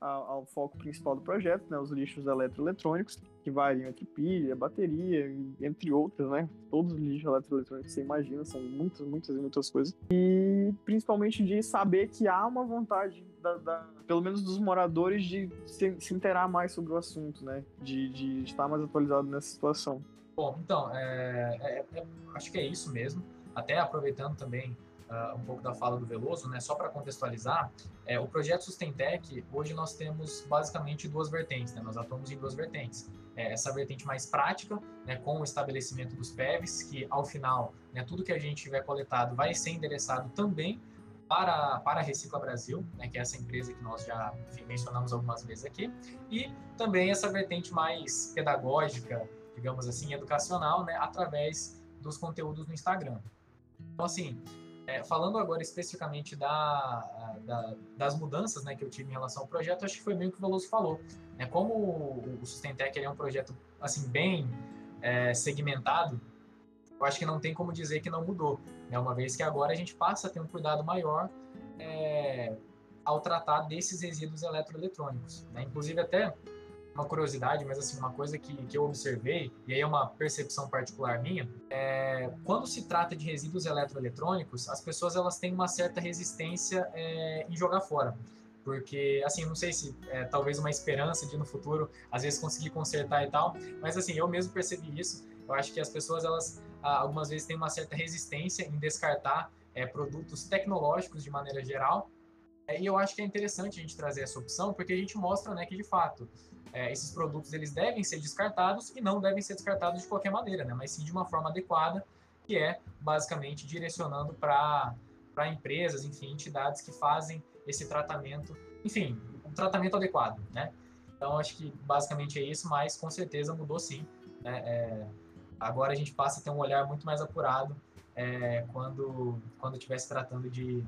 ao, 0.00 0.44
foco 0.46 0.76
principal 0.76 1.14
do 1.16 1.22
projeto, 1.22 1.64
né, 1.70 1.78
os 1.78 1.90
lixos 1.90 2.26
eletroeletrônicos, 2.26 3.18
que 3.42 3.50
variam 3.50 3.88
entre 3.88 4.04
pilha, 4.04 4.54
bateria, 4.54 5.34
entre 5.60 5.92
outras, 5.92 6.30
né? 6.30 6.48
Todos 6.70 6.92
os 6.92 6.98
lixos 6.98 7.24
eletroeletrônicos 7.24 7.86
que 7.86 7.92
você 7.92 8.02
imagina, 8.02 8.44
são 8.44 8.60
muitas, 8.60 9.00
muitas 9.00 9.36
e 9.36 9.38
muitas 9.38 9.70
coisas. 9.70 9.96
E 10.10 10.72
principalmente 10.84 11.44
de 11.44 11.62
saber 11.62 12.08
que 12.08 12.26
há 12.26 12.46
uma 12.46 12.64
vontade, 12.64 13.24
da, 13.42 13.56
da 13.56 13.86
pelo 14.06 14.20
menos 14.20 14.42
dos 14.42 14.58
moradores, 14.58 15.24
de 15.24 15.50
se, 15.66 15.94
se 15.98 16.14
inteirar 16.14 16.48
mais 16.48 16.72
sobre 16.72 16.92
o 16.92 16.96
assunto, 16.96 17.44
né? 17.44 17.64
De, 17.80 18.08
de 18.08 18.42
estar 18.44 18.68
mais 18.68 18.82
atualizado 18.82 19.28
nessa 19.28 19.48
situação. 19.48 20.02
Bom, 20.36 20.58
então, 20.64 20.90
é, 20.94 21.58
é, 21.60 21.98
é, 21.98 22.06
acho 22.34 22.50
que 22.50 22.58
é 22.58 22.66
isso 22.66 22.92
mesmo. 22.92 23.22
Até 23.54 23.78
aproveitando 23.78 24.36
também 24.36 24.76
uh, 25.10 25.36
um 25.36 25.44
pouco 25.44 25.62
da 25.62 25.74
fala 25.74 25.98
do 25.98 26.06
Veloso, 26.06 26.48
né? 26.48 26.60
Só 26.60 26.74
para 26.74 26.88
contextualizar, 26.88 27.70
é, 28.06 28.18
o 28.18 28.26
projeto 28.26 28.62
Sustentec, 28.62 29.44
hoje 29.52 29.74
nós 29.74 29.94
temos 29.94 30.44
basicamente 30.48 31.08
duas 31.08 31.28
vertentes, 31.28 31.74
né? 31.74 31.82
Nós 31.82 31.96
atuamos 31.96 32.30
em 32.30 32.38
duas 32.38 32.54
vertentes. 32.54 33.10
É, 33.36 33.52
essa 33.52 33.72
vertente 33.72 34.06
mais 34.06 34.26
prática, 34.26 34.78
né, 35.04 35.16
com 35.16 35.40
o 35.40 35.44
estabelecimento 35.44 36.14
dos 36.14 36.30
PEVs, 36.30 36.84
que 36.84 37.04
ao 37.10 37.24
final, 37.24 37.74
né, 37.92 38.04
tudo 38.04 38.22
que 38.22 38.32
a 38.32 38.38
gente 38.38 38.62
tiver 38.62 38.82
coletado 38.82 39.34
vai 39.34 39.52
ser 39.52 39.70
endereçado 39.70 40.28
também 40.30 40.80
para, 41.28 41.80
para 41.80 41.98
a 41.98 42.02
Recicla 42.02 42.38
Brasil, 42.38 42.86
né, 42.96 43.08
que 43.08 43.18
é 43.18 43.22
essa 43.22 43.36
empresa 43.36 43.72
que 43.72 43.82
nós 43.82 44.04
já 44.04 44.32
enfim, 44.50 44.64
mencionamos 44.66 45.12
algumas 45.12 45.42
vezes 45.42 45.64
aqui, 45.64 45.92
e 46.30 46.52
também 46.76 47.10
essa 47.10 47.28
vertente 47.28 47.72
mais 47.72 48.30
pedagógica, 48.36 49.28
digamos 49.56 49.88
assim, 49.88 50.14
educacional, 50.14 50.84
né, 50.84 50.94
através 50.96 51.82
dos 52.00 52.16
conteúdos 52.16 52.68
no 52.68 52.72
Instagram. 52.72 53.18
Então, 53.92 54.04
assim, 54.04 54.40
é, 54.86 55.02
falando 55.02 55.38
agora 55.38 55.62
especificamente 55.62 56.36
da, 56.36 57.36
da, 57.44 57.74
das 57.96 58.18
mudanças 58.18 58.64
né, 58.64 58.74
que 58.74 58.84
eu 58.84 58.90
tive 58.90 59.10
em 59.10 59.12
relação 59.12 59.42
ao 59.42 59.48
projeto, 59.48 59.84
acho 59.84 59.96
que 59.96 60.02
foi 60.02 60.14
bem 60.14 60.28
o 60.28 60.32
que 60.32 60.38
o 60.38 60.40
Veloso 60.40 60.68
falou. 60.68 61.00
Né? 61.38 61.46
Como 61.46 61.74
o, 61.74 62.38
o 62.42 62.46
Sustentec 62.46 62.98
é 62.98 63.08
um 63.08 63.16
projeto 63.16 63.56
assim 63.80 64.08
bem 64.08 64.48
é, 65.00 65.32
segmentado, 65.34 66.20
eu 66.98 67.06
acho 67.06 67.18
que 67.18 67.26
não 67.26 67.38
tem 67.40 67.52
como 67.52 67.72
dizer 67.72 68.00
que 68.00 68.08
não 68.08 68.24
mudou, 68.24 68.60
né? 68.88 68.98
Uma 68.98 69.14
vez 69.14 69.36
que 69.36 69.42
agora 69.42 69.72
a 69.72 69.74
gente 69.74 69.94
passa 69.94 70.28
a 70.28 70.30
ter 70.30 70.40
um 70.40 70.46
cuidado 70.46 70.82
maior 70.84 71.28
é, 71.78 72.56
ao 73.04 73.20
tratar 73.20 73.62
desses 73.62 74.00
resíduos 74.00 74.42
eletroeletrônicos, 74.42 75.46
né? 75.52 75.62
Inclusive 75.62 76.00
até 76.00 76.34
uma 76.94 77.04
curiosidade, 77.04 77.64
mas 77.64 77.78
assim, 77.78 77.98
uma 77.98 78.12
coisa 78.12 78.38
que, 78.38 78.54
que 78.66 78.78
eu 78.78 78.84
observei, 78.84 79.52
e 79.66 79.74
aí 79.74 79.80
é 79.80 79.86
uma 79.86 80.06
percepção 80.06 80.68
particular 80.68 81.20
minha, 81.20 81.48
é, 81.68 82.30
quando 82.44 82.66
se 82.66 82.86
trata 82.86 83.16
de 83.16 83.24
resíduos 83.24 83.66
eletroeletrônicos, 83.66 84.68
as 84.68 84.80
pessoas 84.80 85.16
elas 85.16 85.38
têm 85.38 85.52
uma 85.52 85.66
certa 85.68 86.00
resistência 86.00 86.88
é, 86.94 87.46
em 87.48 87.56
jogar 87.56 87.80
fora. 87.80 88.16
Porque, 88.64 89.22
assim, 89.26 89.44
não 89.44 89.54
sei 89.54 89.72
se 89.72 89.94
é, 90.08 90.24
talvez 90.24 90.58
uma 90.58 90.70
esperança 90.70 91.26
de 91.26 91.36
no 91.36 91.44
futuro, 91.44 91.90
às 92.10 92.22
vezes, 92.22 92.38
conseguir 92.38 92.70
consertar 92.70 93.22
e 93.24 93.30
tal, 93.30 93.54
mas 93.80 93.96
assim, 93.96 94.14
eu 94.14 94.26
mesmo 94.26 94.52
percebi 94.52 94.98
isso. 94.98 95.26
Eu 95.46 95.52
acho 95.52 95.70
que 95.72 95.78
as 95.78 95.90
pessoas, 95.90 96.24
elas, 96.24 96.62
algumas 96.82 97.28
vezes, 97.28 97.46
têm 97.46 97.56
uma 97.56 97.68
certa 97.68 97.94
resistência 97.94 98.66
em 98.66 98.78
descartar 98.78 99.52
é, 99.74 99.84
produtos 99.86 100.44
tecnológicos 100.44 101.22
de 101.22 101.30
maneira 101.30 101.62
geral, 101.62 102.10
e 102.68 102.86
eu 102.86 102.96
acho 102.96 103.14
que 103.14 103.22
é 103.22 103.24
interessante 103.24 103.78
a 103.78 103.82
gente 103.82 103.96
trazer 103.96 104.22
essa 104.22 104.38
opção, 104.38 104.72
porque 104.72 104.92
a 104.92 104.96
gente 104.96 105.16
mostra 105.16 105.54
né, 105.54 105.66
que, 105.66 105.76
de 105.76 105.84
fato, 105.84 106.28
é, 106.72 106.90
esses 106.90 107.10
produtos 107.10 107.52
eles 107.52 107.72
devem 107.72 108.02
ser 108.02 108.18
descartados 108.18 108.90
e 108.96 109.00
não 109.00 109.20
devem 109.20 109.42
ser 109.42 109.54
descartados 109.54 110.02
de 110.02 110.08
qualquer 110.08 110.30
maneira, 110.30 110.64
né, 110.64 110.74
mas 110.74 110.90
sim 110.90 111.04
de 111.04 111.12
uma 111.12 111.24
forma 111.26 111.50
adequada, 111.50 112.04
que 112.46 112.56
é 112.58 112.80
basicamente 113.00 113.66
direcionando 113.66 114.34
para 114.34 114.94
empresas, 115.46 116.04
enfim, 116.04 116.32
entidades 116.32 116.82
que 116.82 116.92
fazem 116.92 117.42
esse 117.66 117.86
tratamento, 117.88 118.56
enfim, 118.84 119.20
um 119.44 119.52
tratamento 119.52 119.96
adequado, 119.96 120.40
né? 120.52 120.72
Então, 121.16 121.38
acho 121.38 121.56
que 121.56 121.72
basicamente 121.84 122.38
é 122.38 122.42
isso, 122.42 122.68
mas 122.68 122.96
com 122.96 123.10
certeza 123.10 123.54
mudou 123.54 123.78
sim. 123.78 124.06
Né? 124.42 124.62
É, 124.66 125.06
agora 125.58 125.92
a 125.92 125.94
gente 125.94 126.12
passa 126.12 126.40
a 126.40 126.42
ter 126.42 126.50
um 126.50 126.58
olhar 126.58 126.86
muito 126.86 127.06
mais 127.06 127.20
apurado 127.20 127.74
é, 128.14 128.66
quando 128.72 129.40
quando 129.58 129.76
estiver 129.76 129.98
se 129.98 130.08
tratando 130.08 130.50
de, 130.50 130.84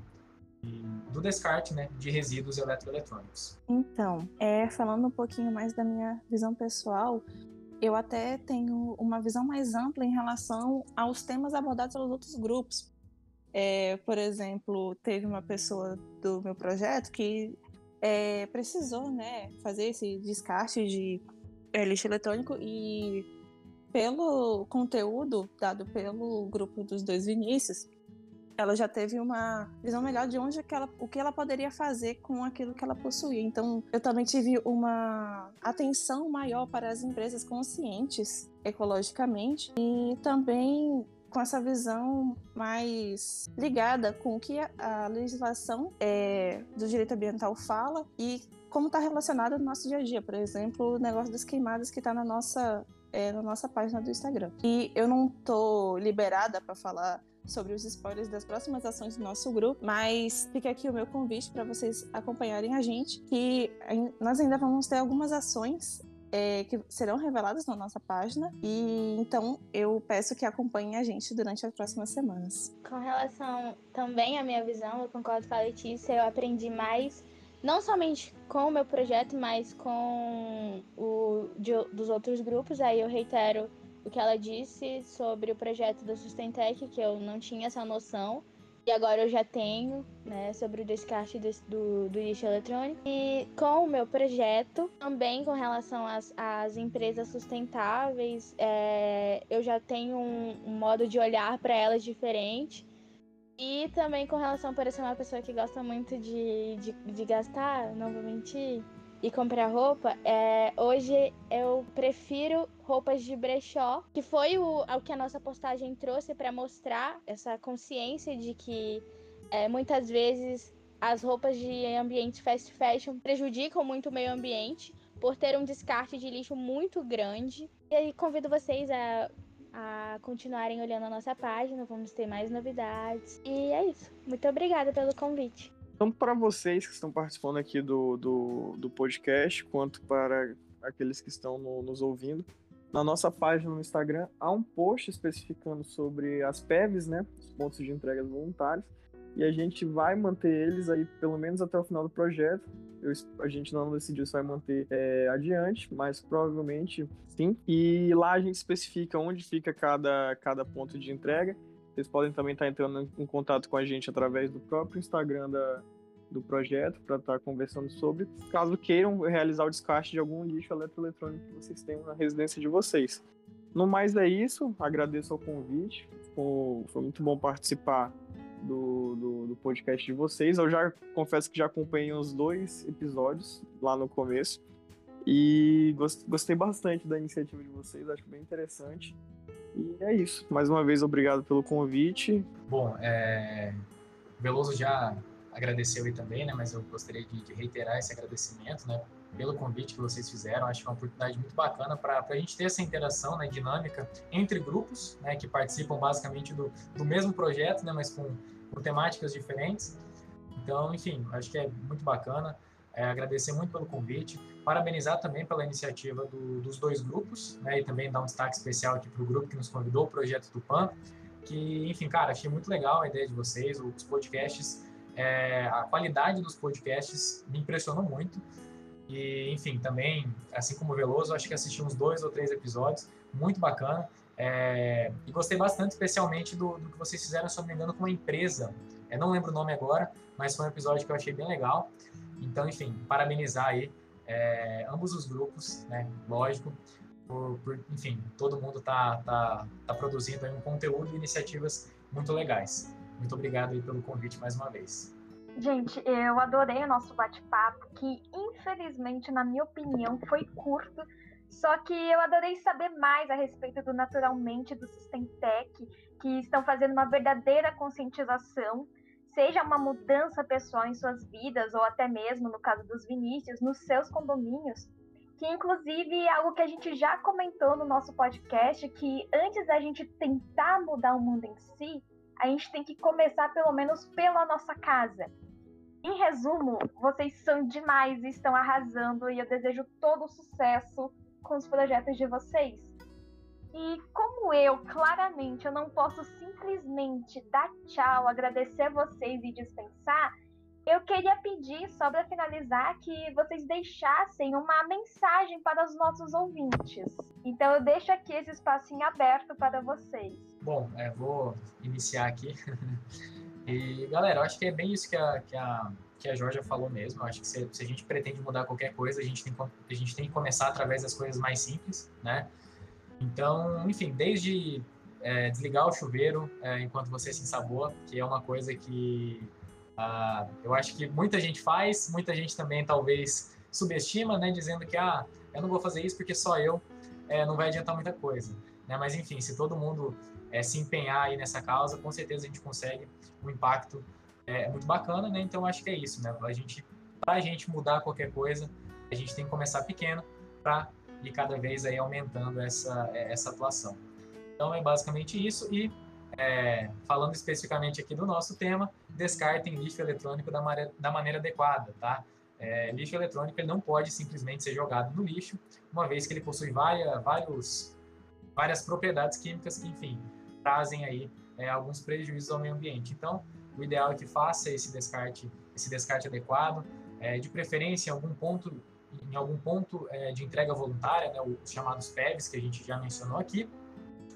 do 1.12 1.20
descarte 1.20 1.72
né, 1.74 1.88
de 1.98 2.10
resíduos 2.10 2.58
eletroeletrônicos. 2.58 3.58
Então, 3.68 4.28
é, 4.38 4.68
falando 4.68 5.06
um 5.06 5.10
pouquinho 5.10 5.50
mais 5.50 5.72
da 5.72 5.82
minha 5.82 6.20
visão 6.30 6.54
pessoal, 6.54 7.22
eu 7.80 7.94
até 7.94 8.38
tenho 8.38 8.94
uma 8.98 9.20
visão 9.20 9.44
mais 9.44 9.74
ampla 9.74 10.04
em 10.04 10.10
relação 10.10 10.84
aos 10.96 11.22
temas 11.22 11.54
abordados 11.54 11.94
pelos 11.94 12.10
outros 12.10 12.34
grupos. 12.34 12.90
É, 13.52 13.96
por 13.98 14.18
exemplo, 14.18 14.94
teve 14.96 15.24
uma 15.24 15.40
pessoa 15.40 15.98
do 16.20 16.42
meu 16.42 16.54
projeto 16.54 17.10
que 17.10 17.56
é, 18.00 18.46
precisou 18.46 19.10
né, 19.10 19.50
fazer 19.62 19.88
esse 19.88 20.18
descarte 20.18 20.86
de 20.86 21.20
é, 21.72 21.84
lixo 21.84 22.06
eletrônico 22.06 22.56
e 22.60 23.24
pelo 23.92 24.66
conteúdo 24.66 25.48
dado 25.58 25.86
pelo 25.86 26.46
grupo 26.46 26.84
dos 26.84 27.02
dois 27.02 27.24
Vinícius, 27.24 27.88
ela 28.56 28.74
já 28.74 28.88
teve 28.88 29.20
uma 29.20 29.68
visão 29.82 30.02
melhor 30.02 30.26
de 30.26 30.38
onde 30.38 30.62
que 30.62 30.74
ela, 30.74 30.88
o 30.98 31.06
que 31.06 31.18
ela 31.18 31.32
poderia 31.32 31.70
fazer 31.70 32.16
com 32.16 32.44
aquilo 32.44 32.74
que 32.74 32.82
ela 32.82 32.94
possuía. 32.94 33.40
Então, 33.40 33.82
eu 33.92 34.00
também 34.00 34.24
tive 34.24 34.60
uma 34.64 35.50
atenção 35.62 36.28
maior 36.28 36.66
para 36.66 36.90
as 36.90 37.02
empresas 37.02 37.44
conscientes 37.44 38.50
ecologicamente 38.64 39.72
e 39.78 40.16
também 40.22 41.06
com 41.30 41.40
essa 41.40 41.60
visão 41.60 42.36
mais 42.54 43.50
ligada 43.58 44.12
com 44.12 44.36
o 44.36 44.40
que 44.40 44.58
a 44.78 45.06
legislação 45.08 45.92
é, 46.00 46.62
do 46.76 46.88
direito 46.88 47.12
ambiental 47.12 47.54
fala 47.54 48.06
e 48.18 48.40
como 48.70 48.86
está 48.86 48.98
relacionado 48.98 49.58
no 49.58 49.64
nosso 49.64 49.88
dia 49.88 49.98
a 49.98 50.02
dia. 50.02 50.22
Por 50.22 50.34
exemplo, 50.34 50.94
o 50.94 50.98
negócio 50.98 51.30
das 51.30 51.44
queimadas 51.44 51.90
que 51.90 51.98
está 52.00 52.14
na 52.14 52.24
nossa, 52.24 52.86
é, 53.12 53.32
na 53.32 53.42
nossa 53.42 53.68
página 53.68 54.00
do 54.00 54.10
Instagram. 54.10 54.50
E 54.62 54.90
eu 54.94 55.06
não 55.06 55.28
tô 55.28 55.98
liberada 55.98 56.60
para 56.60 56.74
falar 56.74 57.22
sobre 57.46 57.72
os 57.72 57.84
spoilers 57.84 58.28
das 58.28 58.44
próximas 58.44 58.84
ações 58.84 59.16
do 59.16 59.24
nosso 59.24 59.52
grupo, 59.52 59.84
mas 59.84 60.48
fica 60.52 60.70
aqui 60.70 60.88
o 60.88 60.92
meu 60.92 61.06
convite 61.06 61.50
para 61.50 61.64
vocês 61.64 62.08
acompanharem 62.12 62.74
a 62.74 62.82
gente, 62.82 63.20
que 63.20 63.70
nós 64.20 64.40
ainda 64.40 64.58
vamos 64.58 64.86
ter 64.86 64.96
algumas 64.96 65.32
ações 65.32 66.02
é, 66.32 66.64
que 66.64 66.80
serão 66.88 67.16
reveladas 67.16 67.66
na 67.66 67.76
nossa 67.76 68.00
página. 68.00 68.52
E 68.62 69.16
então 69.18 69.58
eu 69.72 70.02
peço 70.06 70.34
que 70.34 70.44
acompanhem 70.44 70.96
a 70.96 71.04
gente 71.04 71.34
durante 71.34 71.64
as 71.64 71.72
próximas 71.72 72.10
semanas. 72.10 72.74
Com 72.88 72.98
relação 72.98 73.74
também 73.92 74.38
à 74.38 74.44
minha 74.44 74.64
visão, 74.64 75.02
eu 75.02 75.08
concordo 75.08 75.48
com 75.48 75.54
a 75.54 75.60
Letícia, 75.60 76.12
eu 76.12 76.24
aprendi 76.24 76.68
mais, 76.68 77.24
não 77.62 77.80
somente 77.80 78.34
com 78.48 78.68
o 78.68 78.70
meu 78.70 78.84
projeto, 78.84 79.36
mas 79.36 79.72
com 79.74 80.82
o 80.96 81.48
de, 81.58 81.72
dos 81.92 82.08
outros 82.08 82.40
grupos. 82.40 82.80
Aí 82.80 83.00
eu 83.00 83.08
reitero 83.08 83.70
o 84.06 84.10
que 84.10 84.20
ela 84.20 84.36
disse 84.36 85.02
sobre 85.02 85.50
o 85.50 85.56
projeto 85.56 86.04
da 86.04 86.16
Sustentec, 86.16 86.86
que 86.88 87.00
eu 87.00 87.18
não 87.18 87.40
tinha 87.40 87.66
essa 87.66 87.84
noção. 87.84 88.44
E 88.86 88.92
agora 88.92 89.22
eu 89.22 89.28
já 89.28 89.42
tenho, 89.42 90.06
né, 90.24 90.52
sobre 90.52 90.82
o 90.82 90.84
descarte 90.84 91.40
do, 91.40 91.50
do, 91.68 92.08
do 92.08 92.20
lixo 92.20 92.46
eletrônico. 92.46 93.00
E 93.04 93.48
com 93.56 93.84
o 93.84 93.88
meu 93.88 94.06
projeto, 94.06 94.88
também 95.00 95.44
com 95.44 95.50
relação 95.50 96.06
às, 96.06 96.32
às 96.36 96.76
empresas 96.76 97.26
sustentáveis, 97.26 98.54
é, 98.56 99.42
eu 99.50 99.60
já 99.60 99.80
tenho 99.80 100.16
um, 100.16 100.56
um 100.64 100.78
modo 100.78 101.08
de 101.08 101.18
olhar 101.18 101.58
para 101.58 101.74
elas 101.74 102.04
diferente. 102.04 102.86
E 103.58 103.90
também 103.92 104.24
com 104.24 104.36
relação 104.36 104.70
a 104.70 104.90
ser 104.92 105.02
uma 105.02 105.16
pessoa 105.16 105.42
que 105.42 105.52
gosta 105.52 105.82
muito 105.82 106.16
de, 106.16 106.76
de, 106.76 106.92
de 106.92 107.24
gastar, 107.24 107.92
não 107.96 108.12
vou 108.12 108.22
mentir, 108.22 108.84
e 109.26 109.30
comprar 109.32 109.66
roupa, 109.66 110.16
é, 110.24 110.72
hoje 110.76 111.34
eu 111.50 111.84
prefiro 111.96 112.68
roupas 112.84 113.24
de 113.24 113.34
brechó, 113.34 114.04
que 114.14 114.22
foi 114.22 114.56
o, 114.56 114.82
o 114.82 115.00
que 115.00 115.12
a 115.12 115.16
nossa 115.16 115.40
postagem 115.40 115.96
trouxe 115.96 116.32
para 116.32 116.52
mostrar 116.52 117.20
essa 117.26 117.58
consciência 117.58 118.36
de 118.36 118.54
que 118.54 119.02
é, 119.50 119.66
muitas 119.66 120.08
vezes 120.08 120.72
as 121.00 121.24
roupas 121.24 121.58
de 121.58 121.86
ambiente 121.96 122.40
fast 122.40 122.72
fashion 122.72 123.18
prejudicam 123.18 123.82
muito 123.82 124.10
o 124.10 124.12
meio 124.12 124.32
ambiente 124.32 124.94
por 125.20 125.34
ter 125.34 125.58
um 125.58 125.64
descarte 125.64 126.16
de 126.16 126.30
lixo 126.30 126.54
muito 126.54 127.02
grande. 127.02 127.68
E 127.90 127.96
aí 127.96 128.12
convido 128.12 128.48
vocês 128.48 128.88
a, 128.92 129.28
a 129.72 130.20
continuarem 130.22 130.80
olhando 130.80 131.06
a 131.06 131.10
nossa 131.10 131.34
página, 131.34 131.84
vamos 131.84 132.12
ter 132.12 132.28
mais 132.28 132.48
novidades. 132.48 133.40
E 133.44 133.72
é 133.72 133.86
isso. 133.86 134.08
Muito 134.24 134.46
obrigada 134.46 134.92
pelo 134.92 135.12
convite 135.16 135.74
tanto 135.96 136.16
para 136.16 136.34
vocês 136.34 136.86
que 136.86 136.92
estão 136.92 137.10
participando 137.10 137.56
aqui 137.56 137.80
do, 137.80 138.16
do, 138.16 138.74
do 138.78 138.90
podcast, 138.90 139.64
quanto 139.64 140.00
para 140.02 140.54
aqueles 140.82 141.20
que 141.20 141.28
estão 141.28 141.58
no, 141.58 141.82
nos 141.82 142.02
ouvindo. 142.02 142.44
Na 142.92 143.02
nossa 143.02 143.30
página 143.30 143.70
no 143.70 143.80
Instagram 143.80 144.28
há 144.38 144.50
um 144.50 144.62
post 144.62 145.10
especificando 145.10 145.84
sobre 145.84 146.42
as 146.42 146.60
PEVs, 146.60 147.06
né, 147.06 147.26
os 147.38 147.52
pontos 147.54 147.78
de 147.78 147.90
entrega 147.90 148.22
voluntários, 148.22 148.86
e 149.34 149.44
a 149.44 149.50
gente 149.52 149.84
vai 149.84 150.14
manter 150.14 150.68
eles 150.68 150.88
aí 150.88 151.04
pelo 151.20 151.36
menos 151.36 151.60
até 151.60 151.78
o 151.78 151.84
final 151.84 152.02
do 152.02 152.08
projeto. 152.08 152.64
Eu, 153.02 153.12
a 153.40 153.48
gente 153.48 153.74
não 153.74 153.92
decidiu 153.92 154.24
se 154.24 154.32
vai 154.32 154.42
manter 154.42 154.86
é, 154.88 155.28
adiante, 155.28 155.92
mas 155.94 156.20
provavelmente 156.20 157.06
sim. 157.28 157.56
E 157.68 158.14
lá 158.14 158.32
a 158.32 158.40
gente 158.40 158.54
especifica 158.54 159.18
onde 159.18 159.44
fica 159.44 159.74
cada, 159.74 160.34
cada 160.36 160.64
ponto 160.64 160.98
de 160.98 161.12
entrega 161.12 161.54
vocês 161.96 162.08
podem 162.08 162.30
também 162.30 162.52
estar 162.52 162.68
entrando 162.68 163.08
em 163.16 163.24
contato 163.24 163.70
com 163.70 163.76
a 163.78 163.84
gente 163.86 164.10
através 164.10 164.50
do 164.50 164.60
próprio 164.60 164.98
Instagram 164.98 165.48
da, 165.48 165.82
do 166.30 166.42
projeto 166.42 167.00
para 167.00 167.16
estar 167.16 167.40
conversando 167.40 167.88
sobre, 167.88 168.28
caso 168.50 168.76
queiram 168.76 169.18
realizar 169.20 169.64
o 169.64 169.70
descarte 169.70 170.12
de 170.12 170.18
algum 170.18 170.44
lixo 170.44 170.74
eletroeletrônico 170.74 171.42
que 171.46 171.54
vocês 171.54 171.82
tenham 171.82 172.04
na 172.04 172.12
residência 172.12 172.60
de 172.60 172.68
vocês. 172.68 173.24
No 173.74 173.86
mais 173.86 174.14
é 174.14 174.28
isso, 174.28 174.74
agradeço 174.78 175.32
ao 175.32 175.38
convite, 175.38 176.06
foi, 176.34 176.84
foi 176.88 177.02
muito 177.02 177.22
bom 177.22 177.38
participar 177.38 178.12
do, 178.62 179.16
do, 179.16 179.46
do, 179.46 179.56
podcast 179.56 180.04
de 180.04 180.12
vocês. 180.12 180.58
Eu 180.58 180.68
já 180.68 180.92
confesso 181.14 181.50
que 181.50 181.56
já 181.56 181.64
acompanhei 181.64 182.12
os 182.12 182.34
dois 182.34 182.86
episódios 182.86 183.62
lá 183.80 183.96
no 183.96 184.06
começo 184.06 184.62
e 185.26 185.94
gostei 186.26 186.54
bastante 186.54 187.08
da 187.08 187.18
iniciativa 187.18 187.62
de 187.62 187.70
vocês, 187.70 188.06
acho 188.10 188.22
bem 188.28 188.42
interessante. 188.42 189.16
E 189.76 189.96
é 190.00 190.14
isso. 190.14 190.46
Mais 190.48 190.70
uma 190.70 190.82
vez, 190.82 191.02
obrigado 191.02 191.44
pelo 191.44 191.62
convite. 191.62 192.44
Bom, 192.68 192.96
é... 192.98 193.74
Veloso 194.40 194.74
já 194.76 195.16
agradeceu 195.52 196.04
aí 196.04 196.12
também, 196.12 196.46
né? 196.46 196.52
Mas 196.54 196.72
eu 196.72 196.82
gostaria 196.82 197.24
de, 197.24 197.42
de, 197.42 197.54
reiterar 197.54 197.98
esse 197.98 198.12
agradecimento, 198.12 198.86
né? 198.86 199.00
Pelo 199.36 199.54
convite 199.54 199.94
que 199.94 200.00
vocês 200.00 200.30
fizeram. 200.30 200.66
Acho 200.66 200.82
que 200.82 200.86
é 200.86 200.90
uma 200.90 200.96
oportunidade 200.96 201.38
muito 201.38 201.54
bacana 201.54 201.96
para 201.96 202.24
a 202.28 202.36
gente 202.36 202.56
ter 202.56 202.64
essa 202.64 202.80
interação 202.82 203.36
né, 203.36 203.48
dinâmica 203.48 204.08
entre 204.32 204.58
grupos, 204.58 205.18
né? 205.20 205.36
Que 205.36 205.46
participam 205.46 205.98
basicamente 205.98 206.54
do, 206.54 206.72
do 206.96 207.04
mesmo 207.04 207.32
projeto, 207.32 207.84
né? 207.84 207.92
Mas 207.92 208.10
com, 208.10 208.34
com 208.72 208.80
temáticas 208.80 209.32
diferentes. 209.32 209.98
Então, 210.62 210.94
enfim, 210.94 211.26
acho 211.32 211.50
que 211.50 211.58
é 211.58 211.68
muito 211.68 212.02
bacana. 212.02 212.56
É, 212.96 213.04
agradecer 213.04 213.52
muito 213.52 213.70
pelo 213.70 213.84
convite, 213.84 214.40
parabenizar 214.64 215.20
também 215.20 215.44
pela 215.44 215.62
iniciativa 215.62 216.24
do, 216.24 216.62
dos 216.62 216.78
dois 216.78 217.02
grupos, 217.02 217.60
né, 217.60 217.80
e 217.80 217.84
também 217.84 218.10
dar 218.10 218.22
um 218.22 218.24
destaque 218.24 218.56
especial 218.56 218.96
aqui 218.96 219.08
para 219.10 219.22
o 219.22 219.26
grupo 219.26 219.46
que 219.46 219.56
nos 219.56 219.68
convidou, 219.68 220.04
o 220.04 220.08
Projeto 220.08 220.50
Tupã, 220.50 220.88
que, 221.44 221.88
enfim, 221.90 222.08
cara, 222.08 222.32
achei 222.32 222.50
muito 222.50 222.68
legal 222.68 223.02
a 223.02 223.06
ideia 223.06 223.28
de 223.28 223.34
vocês, 223.34 223.78
os 223.78 224.02
podcasts, 224.02 224.82
é, 225.14 225.66
a 225.66 225.82
qualidade 225.82 226.40
dos 226.40 226.54
podcasts 226.54 227.44
me 227.48 227.58
impressionou 227.60 228.02
muito, 228.02 228.40
e, 229.08 229.52
enfim, 229.52 229.78
também, 229.78 230.26
assim 230.52 230.74
como 230.74 230.94
o 230.94 230.96
Veloso, 230.96 231.34
acho 231.34 231.46
que 231.46 231.54
assisti 231.54 231.82
uns 231.82 231.94
dois 231.94 232.22
ou 232.24 232.30
três 232.30 232.50
episódios, 232.50 233.08
muito 233.32 233.60
bacana, 233.60 234.08
É, 234.38 235.10
e 235.26 235.32
gostei 235.32 235.56
bastante, 235.56 235.92
especialmente 235.92 236.54
do, 236.54 236.76
do, 236.76 236.90
que 236.90 236.98
vocês 236.98 237.22
fizeram, 237.22 237.48
se 237.48 237.56
não 237.56 237.66
me 237.66 237.72
engano, 237.72 237.94
com 237.94 238.00
uma 238.00 238.10
empresa. 238.10 238.74
Eu 239.10 239.18
não 239.18 239.30
lembro 239.30 239.50
o 239.50 239.54
nome 239.54 239.72
agora, 239.72 240.12
mas 240.36 240.54
foi 240.54 240.66
um 240.66 240.68
episódio 240.68 241.06
que 241.06 241.10
eu 241.10 241.16
achei 241.16 241.32
bem 241.32 241.48
legal. 241.48 241.90
Então, 242.40 242.68
enfim, 242.68 242.94
parabenizar 243.08 243.68
aí 243.68 243.90
é, 244.26 244.86
ambos 244.88 245.12
os 245.12 245.26
grupos, 245.26 245.84
né? 245.84 246.08
Lógico, 246.28 246.72
por, 247.26 247.58
por, 247.60 247.78
enfim, 247.90 248.22
todo 248.36 248.60
mundo 248.60 248.80
tá, 248.80 249.22
tá, 249.24 249.66
tá 249.86 249.94
produzindo 249.94 250.46
um 250.46 250.60
conteúdo 250.60 251.12
e 251.12 251.16
iniciativas 251.16 251.92
muito 252.12 252.32
legais. 252.32 252.94
Muito 253.18 253.34
obrigado 253.34 253.72
aí 253.72 253.82
pelo 253.82 254.02
convite 254.02 254.38
mais 254.38 254.56
uma 254.56 254.70
vez. 254.70 255.14
Gente, 255.58 256.02
eu 256.04 256.38
adorei 256.38 256.84
o 256.84 256.86
nosso 256.86 257.14
bate-papo, 257.14 257.86
que 257.94 258.22
infelizmente, 258.32 259.30
na 259.30 259.42
minha 259.42 259.64
opinião, 259.64 260.18
foi 260.28 260.44
curto. 260.54 261.02
Só 261.48 261.78
que 261.78 261.94
eu 261.94 262.20
adorei 262.20 262.56
saber 262.56 262.90
mais 262.90 263.30
a 263.30 263.34
respeito 263.34 263.82
do 263.82 263.94
Naturalmente, 263.94 264.74
do 264.74 264.86
Sustentec, 264.86 265.88
que 266.20 266.40
estão 266.40 266.62
fazendo 266.62 266.92
uma 266.92 267.06
verdadeira 267.06 267.72
conscientização, 267.72 268.86
seja 269.36 269.62
uma 269.62 269.76
mudança 269.76 270.42
pessoal 270.42 270.86
em 270.86 270.94
suas 270.94 271.22
vidas, 271.26 271.74
ou 271.74 271.82
até 271.82 272.08
mesmo, 272.08 272.48
no 272.48 272.58
caso 272.58 272.88
dos 272.88 273.06
Vinícius, 273.06 273.60
nos 273.60 273.76
seus 273.84 274.08
condomínios, 274.08 274.88
que 275.36 275.46
inclusive 275.46 276.24
é 276.24 276.32
algo 276.32 276.54
que 276.54 276.62
a 276.62 276.66
gente 276.66 276.94
já 276.94 277.18
comentou 277.18 277.76
no 277.76 277.84
nosso 277.84 278.14
podcast, 278.14 278.88
que 278.88 279.28
antes 279.34 279.66
da 279.66 279.78
gente 279.78 280.06
tentar 280.06 280.80
mudar 280.80 281.14
o 281.14 281.20
mundo 281.20 281.44
em 281.44 281.54
si, 281.76 282.02
a 282.40 282.46
gente 282.46 282.72
tem 282.72 282.82
que 282.82 282.96
começar 282.96 283.52
pelo 283.52 283.72
menos 283.72 284.06
pela 284.14 284.46
nossa 284.46 284.74
casa. 284.74 285.30
Em 286.02 286.16
resumo, 286.16 286.78
vocês 286.98 287.38
são 287.44 287.62
demais 287.66 288.24
e 288.24 288.30
estão 288.30 288.56
arrasando 288.56 289.28
e 289.28 289.38
eu 289.38 289.46
desejo 289.46 289.84
todo 290.00 290.24
o 290.24 290.28
sucesso 290.28 291.12
com 291.42 291.58
os 291.58 291.68
projetos 291.68 292.16
de 292.16 292.26
vocês. 292.26 292.80
E 293.78 294.00
como 294.14 294.54
eu, 294.54 294.78
claramente, 294.78 295.66
eu 295.66 295.72
não 295.72 295.90
posso 295.90 296.24
simplesmente 296.24 297.44
dar 297.50 297.70
tchau, 297.86 298.26
agradecer 298.26 298.88
vocês 298.88 299.44
e 299.44 299.52
dispensar, 299.52 300.34
eu 300.86 301.02
queria 301.02 301.36
pedir, 301.42 301.90
só 301.90 302.10
para 302.10 302.24
finalizar, 302.24 302.98
que 303.00 303.34
vocês 303.34 303.66
deixassem 303.66 304.54
uma 304.54 304.84
mensagem 304.88 305.60
para 305.60 305.84
os 305.84 305.94
nossos 305.94 306.32
ouvintes. 306.32 307.14
Então 307.44 307.74
eu 307.74 307.82
deixo 307.82 308.10
aqui 308.10 308.32
esse 308.32 308.52
espacinho 308.52 309.04
aberto 309.04 309.54
para 309.54 309.82
vocês. 309.82 310.38
Bom, 310.62 310.88
é, 310.96 311.10
vou 311.10 311.54
iniciar 311.82 312.28
aqui. 312.28 312.54
e 313.66 314.06
galera, 314.06 314.38
eu 314.38 314.42
acho 314.44 314.58
que 314.58 314.64
é 314.64 314.72
bem 314.72 314.90
isso 314.90 315.10
que 315.10 315.16
a, 315.16 315.42
que 315.42 315.54
a, 315.54 315.92
que 316.18 316.28
a 316.30 316.34
Georgia 316.34 316.62
falou 316.62 316.88
mesmo. 316.88 317.20
Eu 317.20 317.26
acho 317.26 317.40
que 317.40 317.46
se, 317.46 317.68
se, 317.70 317.82
a 317.82 317.86
gente 317.86 318.04
pretende 318.04 318.40
mudar 318.40 318.64
qualquer 318.64 318.94
coisa, 318.94 319.20
a 319.20 319.24
gente, 319.24 319.44
tem, 319.44 319.54
a 319.58 319.94
gente 319.94 320.16
tem 320.16 320.28
que 320.28 320.32
começar 320.32 320.68
através 320.68 321.02
das 321.02 321.12
coisas 321.12 321.38
mais 321.38 321.60
simples, 321.60 322.10
né? 322.22 322.48
Então, 323.20 323.88
enfim, 323.88 324.12
desde 324.12 324.82
é, 325.22 325.50
desligar 325.50 325.86
o 325.86 325.92
chuveiro 325.92 326.50
é, 326.62 326.80
enquanto 326.80 327.08
você 327.08 327.32
se 327.32 327.42
ensaboa, 327.42 327.92
que 328.06 328.18
é 328.18 328.24
uma 328.24 328.40
coisa 328.40 328.74
que 328.74 329.40
Uh, 329.96 330.46
eu 330.62 330.74
acho 330.74 330.94
que 330.94 331.08
muita 331.08 331.40
gente 331.40 331.60
faz, 331.62 332.10
muita 332.10 332.34
gente 332.36 332.54
também 332.54 332.84
talvez 332.84 333.56
subestima, 333.72 334.38
né, 334.38 334.50
dizendo 334.50 334.86
que 334.86 334.96
ah, 334.96 335.24
eu 335.54 335.62
não 335.62 335.68
vou 335.70 335.80
fazer 335.80 336.04
isso 336.04 336.16
porque 336.16 336.34
só 336.34 336.58
eu 336.58 336.80
é, 337.28 337.46
não 337.46 337.56
vai 337.56 337.68
adiantar 337.68 337.94
muita 337.94 338.12
coisa. 338.12 338.54
Né? 338.86 338.96
Mas 338.98 339.14
enfim, 339.14 339.40
se 339.40 339.56
todo 339.56 339.74
mundo 339.74 340.14
é, 340.52 340.62
se 340.62 340.78
empenhar 340.78 341.22
aí 341.22 341.36
nessa 341.36 341.62
causa, 341.62 341.96
com 341.96 342.12
certeza 342.12 342.44
a 342.44 342.46
gente 342.46 342.60
consegue 342.60 343.08
um 343.42 343.48
impacto 343.48 344.04
é, 344.46 344.68
muito 344.68 344.86
bacana, 344.86 345.28
né? 345.28 345.40
Então 345.40 345.66
acho 345.66 345.82
que 345.82 345.90
é 345.90 345.96
isso, 345.96 346.22
né? 346.22 346.34
A 346.42 346.52
gente, 346.52 346.84
para 347.20 347.34
a 347.34 347.40
gente 347.40 347.68
mudar 347.68 348.00
qualquer 348.00 348.30
coisa, 348.32 348.70
a 349.10 349.14
gente 349.14 349.34
tem 349.34 349.44
que 349.44 349.50
começar 349.50 349.82
pequeno 349.84 350.22
para 350.62 350.88
ir 351.22 351.32
cada 351.32 351.58
vez 351.58 351.84
aí 351.84 351.98
aumentando 351.98 352.60
essa 352.60 353.10
essa 353.14 353.50
atuação. 353.50 353.96
Então 354.54 354.74
é 354.74 354.82
basicamente 354.82 355.44
isso 355.44 355.72
e 355.74 355.90
é, 356.36 356.90
falando 357.06 357.34
especificamente 357.34 358.00
aqui 358.00 358.14
do 358.14 358.26
nosso 358.26 358.56
tema, 358.56 358.90
descartem 359.08 359.74
lixo 359.76 360.00
eletrônico 360.02 360.50
da, 360.50 360.60
maneira, 360.60 360.92
da 360.98 361.10
maneira 361.10 361.38
adequada, 361.38 361.94
tá? 361.98 362.24
É, 362.58 362.90
lixo 362.92 363.14
eletrônico 363.14 363.58
ele 363.60 363.66
não 363.66 363.80
pode 363.80 364.10
simplesmente 364.10 364.64
ser 364.64 364.74
jogado 364.74 365.14
no 365.14 365.22
lixo, 365.22 365.58
uma 365.92 366.06
vez 366.08 366.26
que 366.26 366.32
ele 366.32 366.40
possui 366.40 366.70
várias, 366.70 367.22
vários, 367.22 367.96
várias 368.54 368.82
propriedades 368.82 369.38
químicas 369.38 369.78
que, 369.78 369.88
enfim, 369.88 370.18
trazem 370.62 371.04
aí 371.04 371.30
é, 371.58 371.68
alguns 371.68 372.00
prejuízos 372.00 372.50
ao 372.50 372.58
meio 372.58 372.74
ambiente. 372.74 373.12
Então, 373.12 373.44
o 373.76 373.84
ideal 373.84 374.12
é 374.12 374.14
que 374.14 374.26
faça 374.26 374.70
esse 374.70 374.90
descarte, 374.92 375.50
esse 375.74 375.90
descarte 375.90 376.28
adequado, 376.28 376.84
é, 377.20 377.38
de 377.38 377.48
preferência 377.48 378.10
em 378.10 378.12
algum 378.12 378.34
ponto, 378.34 378.82
em 379.30 379.34
algum 379.34 379.56
ponto 379.56 380.06
é, 380.10 380.32
de 380.32 380.44
entrega 380.44 380.74
voluntária, 380.74 381.32
né, 381.32 381.40
os 381.40 381.70
chamados 381.70 382.08
PEVs 382.08 382.48
que 382.48 382.56
a 382.56 382.60
gente 382.60 382.84
já 382.84 382.98
mencionou 382.98 383.38
aqui, 383.38 383.68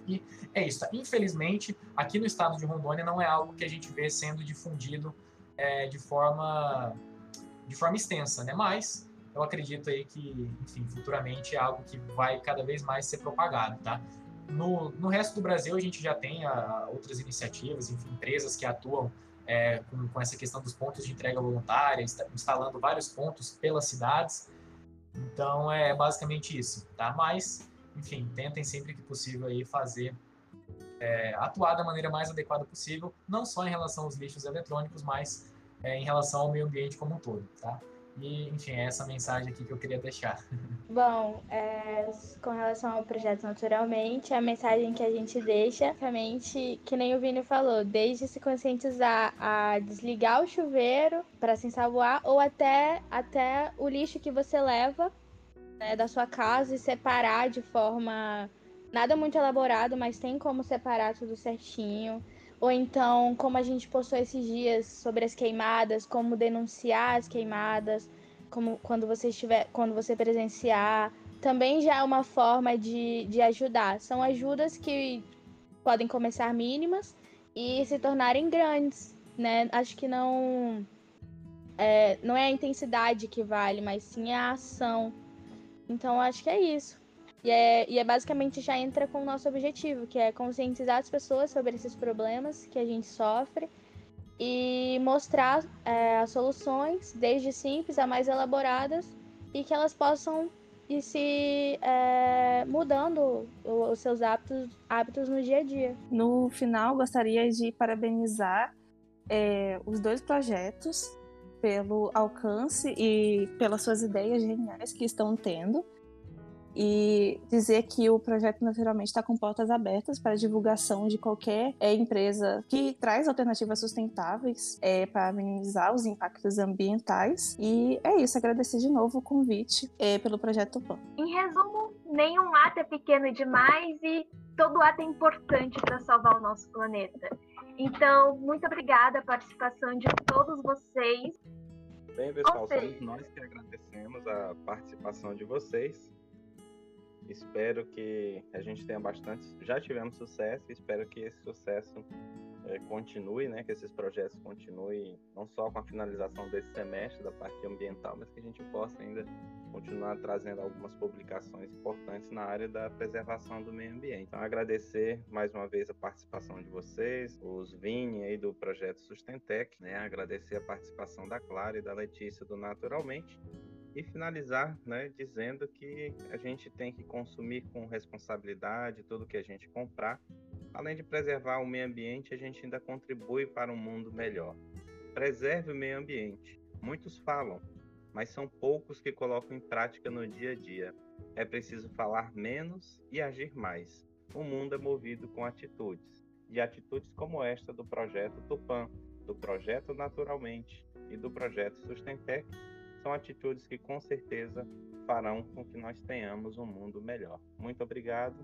e 0.06 0.22
é 0.54 0.66
isso. 0.66 0.85
Infelizmente, 0.92 1.76
aqui 1.96 2.18
no 2.18 2.26
estado 2.26 2.56
de 2.56 2.64
Rondônia 2.64 3.04
não 3.04 3.20
é 3.20 3.26
algo 3.26 3.54
que 3.54 3.64
a 3.64 3.68
gente 3.68 3.92
vê 3.92 4.11
sendo 4.11 4.42
difundido 4.42 5.14
é, 5.56 5.87
de 5.87 5.98
forma 5.98 6.94
de 7.68 7.76
forma 7.76 7.96
extensa, 7.96 8.42
né? 8.42 8.52
Mas 8.52 9.09
eu 9.33 9.42
acredito 9.42 9.88
aí 9.90 10.04
que, 10.04 10.35
enfim, 10.61 10.85
futuramente 10.88 11.54
é 11.54 11.59
algo 11.59 11.85
que 11.85 11.98
vai 12.16 12.40
cada 12.40 12.64
vez 12.64 12.83
mais 12.83 13.06
ser 13.06 13.18
propagado, 13.18 13.78
tá? 13.83 14.00
No, 14.48 14.90
no 14.90 15.09
resto 15.09 15.37
do 15.37 15.40
Brasil 15.40 15.76
a 15.76 15.80
gente 15.80 16.02
já 16.02 16.12
tem 16.12 16.44
a, 16.44 16.88
outras 16.90 17.20
iniciativas, 17.20 17.90
enfim, 17.90 18.11
empresas 18.11 18.56
que 18.56 18.66
atuam 18.66 19.12
é, 19.46 19.83
com, 19.88 20.09
com, 20.09 20.20
essa 20.20 20.37
questão 20.37 20.61
dos 20.61 20.74
pontos 20.74 21.06
de 21.06 21.12
entrega 21.12 21.40
voluntária, 21.40 22.04
instalando 22.35 22.80
vários 22.80 23.09
pontos 23.09 23.50
pelas 23.50 23.85
cidades. 23.85 24.48
Então 25.14 25.70
é 25.70 25.94
basicamente 25.94 26.57
isso, 26.57 26.87
tá? 26.96 27.12
Mas 27.16 27.68
enfim, 27.96 28.31
tentem 28.35 28.64
sempre 28.64 28.94
que 28.94 29.03
possível 29.03 29.46
aí 29.46 29.64
fazer 29.64 30.14
é, 30.99 31.35
atuar 31.35 31.75
da 31.75 31.83
maneira 31.83 32.11
mais 32.11 32.31
adequada 32.31 32.64
possível, 32.64 33.12
não 33.29 33.44
só 33.44 33.66
em 33.66 33.70
relação 33.70 34.05
aos 34.05 34.16
lixos 34.16 34.44
eletrônicos, 34.44 35.03
mas 35.03 35.51
é, 35.83 35.96
em 35.96 36.05
relação 36.05 36.42
ao 36.42 36.53
meio 36.53 36.66
ambiente 36.66 36.96
como 36.96 37.14
um 37.14 37.18
todo, 37.18 37.49
tá? 37.61 37.81
E, 38.18 38.49
enfim, 38.49 38.73
é 38.73 38.85
essa 38.85 39.07
mensagem 39.07 39.49
aqui 39.49 39.64
que 39.64 39.73
eu 39.73 39.79
queria 39.79 39.99
deixar. 39.99 40.44
Bom, 40.88 41.42
é, 41.49 42.11
com 42.42 42.51
relação 42.51 42.92
ao 42.92 43.05
projeto 43.05 43.44
Naturalmente, 43.44 44.35
a 44.35 44.40
mensagem 44.40 44.92
que 44.92 45.03
a 45.03 45.11
gente 45.11 45.40
deixa, 45.40 45.94
realmente, 46.01 46.81
que 46.85 46.96
nem 46.96 47.14
o 47.14 47.20
Vini 47.20 47.44
falou, 47.44 47.85
desde 47.85 48.27
se 48.27 48.40
conscientizar 48.40 49.35
a 49.38 49.79
desligar 49.79 50.42
o 50.42 50.49
chuveiro 50.49 51.23
para 51.38 51.55
se 51.55 51.68
ensaboar 51.68 52.20
ou 52.25 52.40
até, 52.40 53.03
até 53.11 53.73
o 53.79 53.88
lixo 53.88 54.18
que 54.18 54.31
você 54.31 54.61
leva 54.61 55.12
né, 55.79 55.94
da 55.94 56.09
sua 56.09 56.27
casa 56.27 56.75
e 56.75 56.79
separar 56.79 57.49
de 57.49 57.62
forma 57.62 58.51
nada 58.92 59.16
muito 59.16 59.38
elaborado, 59.38 59.96
mas 59.96 60.18
tem 60.18 60.38
como 60.38 60.62
separar 60.62 61.14
tudo 61.14 61.37
certinho. 61.37 62.23
Ou 62.61 62.70
então, 62.70 63.35
como 63.37 63.57
a 63.57 63.62
gente 63.62 63.88
postou 63.88 64.18
esses 64.18 64.44
dias 64.44 64.87
sobre 64.87 65.25
as 65.25 65.35
queimadas, 65.35 66.05
como 66.05 66.37
denunciar 66.37 67.18
as 67.18 67.27
queimadas, 67.27 68.09
como 68.51 68.79
quando 68.83 69.07
você 69.07 69.29
estiver, 69.29 69.66
quando 69.73 69.94
você 69.94 70.14
presenciar, 70.14 71.12
também 71.40 71.81
já 71.81 71.96
é 71.96 72.03
uma 72.03 72.23
forma 72.23 72.77
de, 72.77 73.25
de 73.25 73.40
ajudar. 73.40 73.99
São 74.01 74.23
ajudas 74.23 74.77
que 74.77 75.25
podem 75.83 76.07
começar 76.07 76.53
mínimas 76.53 77.16
e 77.57 77.85
se 77.87 77.99
tornarem 77.99 78.51
grandes, 78.51 79.16
né? 79.38 79.68
Acho 79.73 79.96
que 79.96 80.07
não 80.07 80.87
é, 81.79 82.18
não 82.23 82.37
é 82.37 82.44
a 82.44 82.51
intensidade 82.51 83.27
que 83.27 83.42
vale, 83.42 83.81
mas 83.81 84.03
sim 84.03 84.33
a 84.33 84.53
ação 84.53 85.12
então 85.90 86.20
acho 86.20 86.44
que 86.44 86.51
é 86.51 86.61
isso. 86.61 87.00
E 87.42 87.50
é, 87.50 87.90
e 87.90 87.98
é 87.98 88.05
basicamente 88.05 88.61
já 88.61 88.76
entra 88.76 89.07
com 89.07 89.22
o 89.22 89.24
nosso 89.24 89.48
objetivo, 89.48 90.07
que 90.07 90.18
é 90.18 90.31
conscientizar 90.31 90.98
as 90.98 91.09
pessoas 91.09 91.50
sobre 91.50 91.74
esses 91.74 91.94
problemas 91.94 92.66
que 92.66 92.79
a 92.79 92.85
gente 92.85 93.07
sofre 93.07 93.68
e 94.38 94.98
mostrar 95.00 95.64
é, 95.85 96.18
as 96.18 96.31
soluções, 96.31 97.12
desde 97.12 97.53
simples 97.53 97.98
a 97.98 98.07
mais 98.07 98.29
elaboradas, 98.29 99.07
e 99.53 99.64
que 99.64 99.74
elas 99.74 99.92
possam 99.92 100.50
ir 100.88 101.03
se 101.03 101.79
é, 101.81 102.64
mudando 102.66 103.48
os 103.64 103.98
seus 104.00 104.20
hábitos, 104.22 104.68
hábitos 104.88 105.29
no 105.29 105.42
dia 105.42 105.59
a 105.59 105.62
dia. 105.62 105.96
No 106.11 106.50
final, 106.50 106.96
gostaria 106.96 107.48
de 107.50 107.70
parabenizar 107.72 108.74
é, 109.29 109.81
os 109.87 110.00
dois 110.00 110.20
projetos 110.20 111.09
pelo 111.61 112.11
alcance 112.14 112.94
e 112.96 113.46
pelas 113.59 113.83
suas 113.83 114.03
ideias 114.03 114.42
geniais 114.42 114.92
que 114.92 115.05
estão 115.05 115.37
tendo. 115.37 115.85
E 116.74 117.40
dizer 117.48 117.83
que 117.85 118.09
o 118.09 118.18
projeto 118.18 118.64
naturalmente 118.64 119.09
está 119.09 119.22
com 119.22 119.37
portas 119.37 119.70
abertas 119.70 120.18
para 120.18 120.35
divulgação 120.37 121.09
de 121.09 121.18
qualquer 121.18 121.74
é, 121.80 121.92
empresa 121.92 122.64
que 122.68 122.94
traz 122.94 123.26
alternativas 123.26 123.80
sustentáveis 123.80 124.78
é, 124.80 125.06
para 125.06 125.33
minimizar 125.33 125.94
os 125.94 126.06
impactos 126.06 126.59
ambientais. 126.59 127.56
E 127.59 128.00
é 128.04 128.16
isso, 128.16 128.38
agradecer 128.38 128.78
de 128.78 128.88
novo 128.88 129.18
o 129.18 129.22
convite 129.22 129.90
é, 129.98 130.18
pelo 130.18 130.38
projeto 130.38 130.80
PAN. 130.80 130.98
Em 131.18 131.35
resumo, 131.35 131.92
nenhum 132.06 132.54
ato 132.54 132.81
é 132.81 132.85
pequeno 132.85 133.33
demais 133.33 133.98
e 134.02 134.27
todo 134.56 134.81
ato 134.83 135.00
é 135.00 135.04
importante 135.04 135.81
para 135.81 135.98
salvar 136.00 136.37
o 136.38 136.40
nosso 136.40 136.68
planeta. 136.71 137.29
Então, 137.79 138.37
muito 138.37 138.66
obrigada 138.66 139.21
a 139.21 139.23
participação 139.23 139.96
de 139.96 140.06
todos 140.27 140.62
vocês. 140.62 141.33
Bem, 142.14 142.33
pessoal, 142.35 142.68
somos 142.68 143.00
nós 143.00 143.27
que 143.31 143.40
agradecemos 143.40 144.27
a 144.27 144.54
participação 144.66 145.35
de 145.35 145.44
vocês. 145.44 146.12
Espero 147.31 147.87
que 147.87 148.42
a 148.52 148.60
gente 148.60 148.85
tenha 148.85 148.98
bastante. 148.98 149.46
Já 149.60 149.81
tivemos 149.81 150.16
sucesso, 150.16 150.64
espero 150.68 151.06
que 151.06 151.20
esse 151.20 151.40
sucesso 151.42 152.04
é, 152.64 152.78
continue, 152.81 153.48
né? 153.48 153.62
Que 153.62 153.70
esses 153.70 153.90
projetos 153.92 154.37
continuem, 154.40 155.16
não 155.35 155.46
só 155.46 155.70
com 155.70 155.78
a 155.78 155.83
finalização 155.85 156.50
desse 156.50 156.68
semestre 156.72 157.22
da 157.22 157.31
parte 157.31 157.64
ambiental, 157.64 158.16
mas 158.18 158.28
que 158.33 158.40
a 158.40 158.42
gente 158.42 158.62
possa 158.64 159.00
ainda 159.00 159.24
continuar 159.70 160.16
trazendo 160.18 160.60
algumas 160.60 160.92
publicações 160.94 161.72
importantes 161.72 162.28
na 162.33 162.42
área 162.42 162.68
da 162.68 162.90
preservação 162.90 163.62
do 163.62 163.72
meio 163.72 163.92
ambiente. 163.92 164.24
Então, 164.24 164.40
agradecer 164.40 165.22
mais 165.28 165.54
uma 165.54 165.68
vez 165.68 165.88
a 165.88 165.94
participação 165.94 166.60
de 166.60 166.68
vocês, 166.68 167.38
os 167.40 167.72
Vini 167.74 168.24
aí 168.24 168.37
do 168.37 168.52
projeto 168.52 169.00
Sustentec, 169.00 169.81
né? 169.81 169.96
Agradecer 169.96 170.56
a 170.56 170.60
participação 170.60 171.28
da 171.28 171.38
Clara 171.38 171.78
e 171.78 171.83
da 171.83 171.92
Letícia 171.92 172.44
do 172.44 172.56
Naturalmente 172.56 173.38
e 173.95 174.03
finalizar, 174.03 174.79
né, 174.87 175.13
dizendo 175.17 175.67
que 175.67 176.15
a 176.31 176.37
gente 176.37 176.71
tem 176.71 176.93
que 176.93 177.03
consumir 177.03 177.63
com 177.73 177.87
responsabilidade 177.87 179.03
tudo 179.03 179.27
que 179.27 179.37
a 179.37 179.43
gente 179.43 179.69
comprar. 179.69 180.21
Além 180.73 180.97
de 180.97 181.03
preservar 181.03 181.59
o 181.59 181.67
meio 181.67 181.87
ambiente, 181.87 182.33
a 182.33 182.37
gente 182.37 182.65
ainda 182.65 182.79
contribui 182.79 183.47
para 183.47 183.73
um 183.73 183.77
mundo 183.77 184.13
melhor. 184.13 184.55
Preserve 185.13 185.73
o 185.73 185.75
meio 185.75 185.99
ambiente. 185.99 186.61
Muitos 186.81 187.19
falam, 187.19 187.61
mas 188.13 188.31
são 188.31 188.49
poucos 188.49 189.01
que 189.01 189.13
colocam 189.13 189.57
em 189.57 189.61
prática 189.61 190.11
no 190.11 190.27
dia 190.27 190.53
a 190.53 190.55
dia. 190.55 190.95
É 191.35 191.45
preciso 191.45 191.88
falar 191.91 192.33
menos 192.35 193.01
e 193.11 193.21
agir 193.21 193.55
mais. 193.57 194.09
O 194.33 194.45
mundo 194.45 194.77
é 194.77 194.79
movido 194.79 195.29
com 195.29 195.45
atitudes, 195.45 196.25
e 196.49 196.61
atitudes 196.61 197.13
como 197.15 197.43
esta 197.43 197.73
do 197.73 197.85
projeto 197.85 198.41
Tupã, 198.43 198.88
do 199.27 199.35
projeto 199.35 199.93
Naturalmente 199.93 200.85
e 201.11 201.17
do 201.17 201.31
projeto 201.31 201.81
Sustentec 201.81 202.47
são 203.03 203.13
atitudes 203.13 203.67
que 203.67 203.79
com 203.79 204.01
certeza 204.01 204.67
farão 205.07 205.42
com 205.42 205.65
que 205.65 205.77
nós 205.77 205.98
tenhamos 206.01 206.59
um 206.59 206.67
mundo 206.67 207.01
melhor. 207.01 207.40
Muito 207.59 207.83
obrigado 207.83 208.37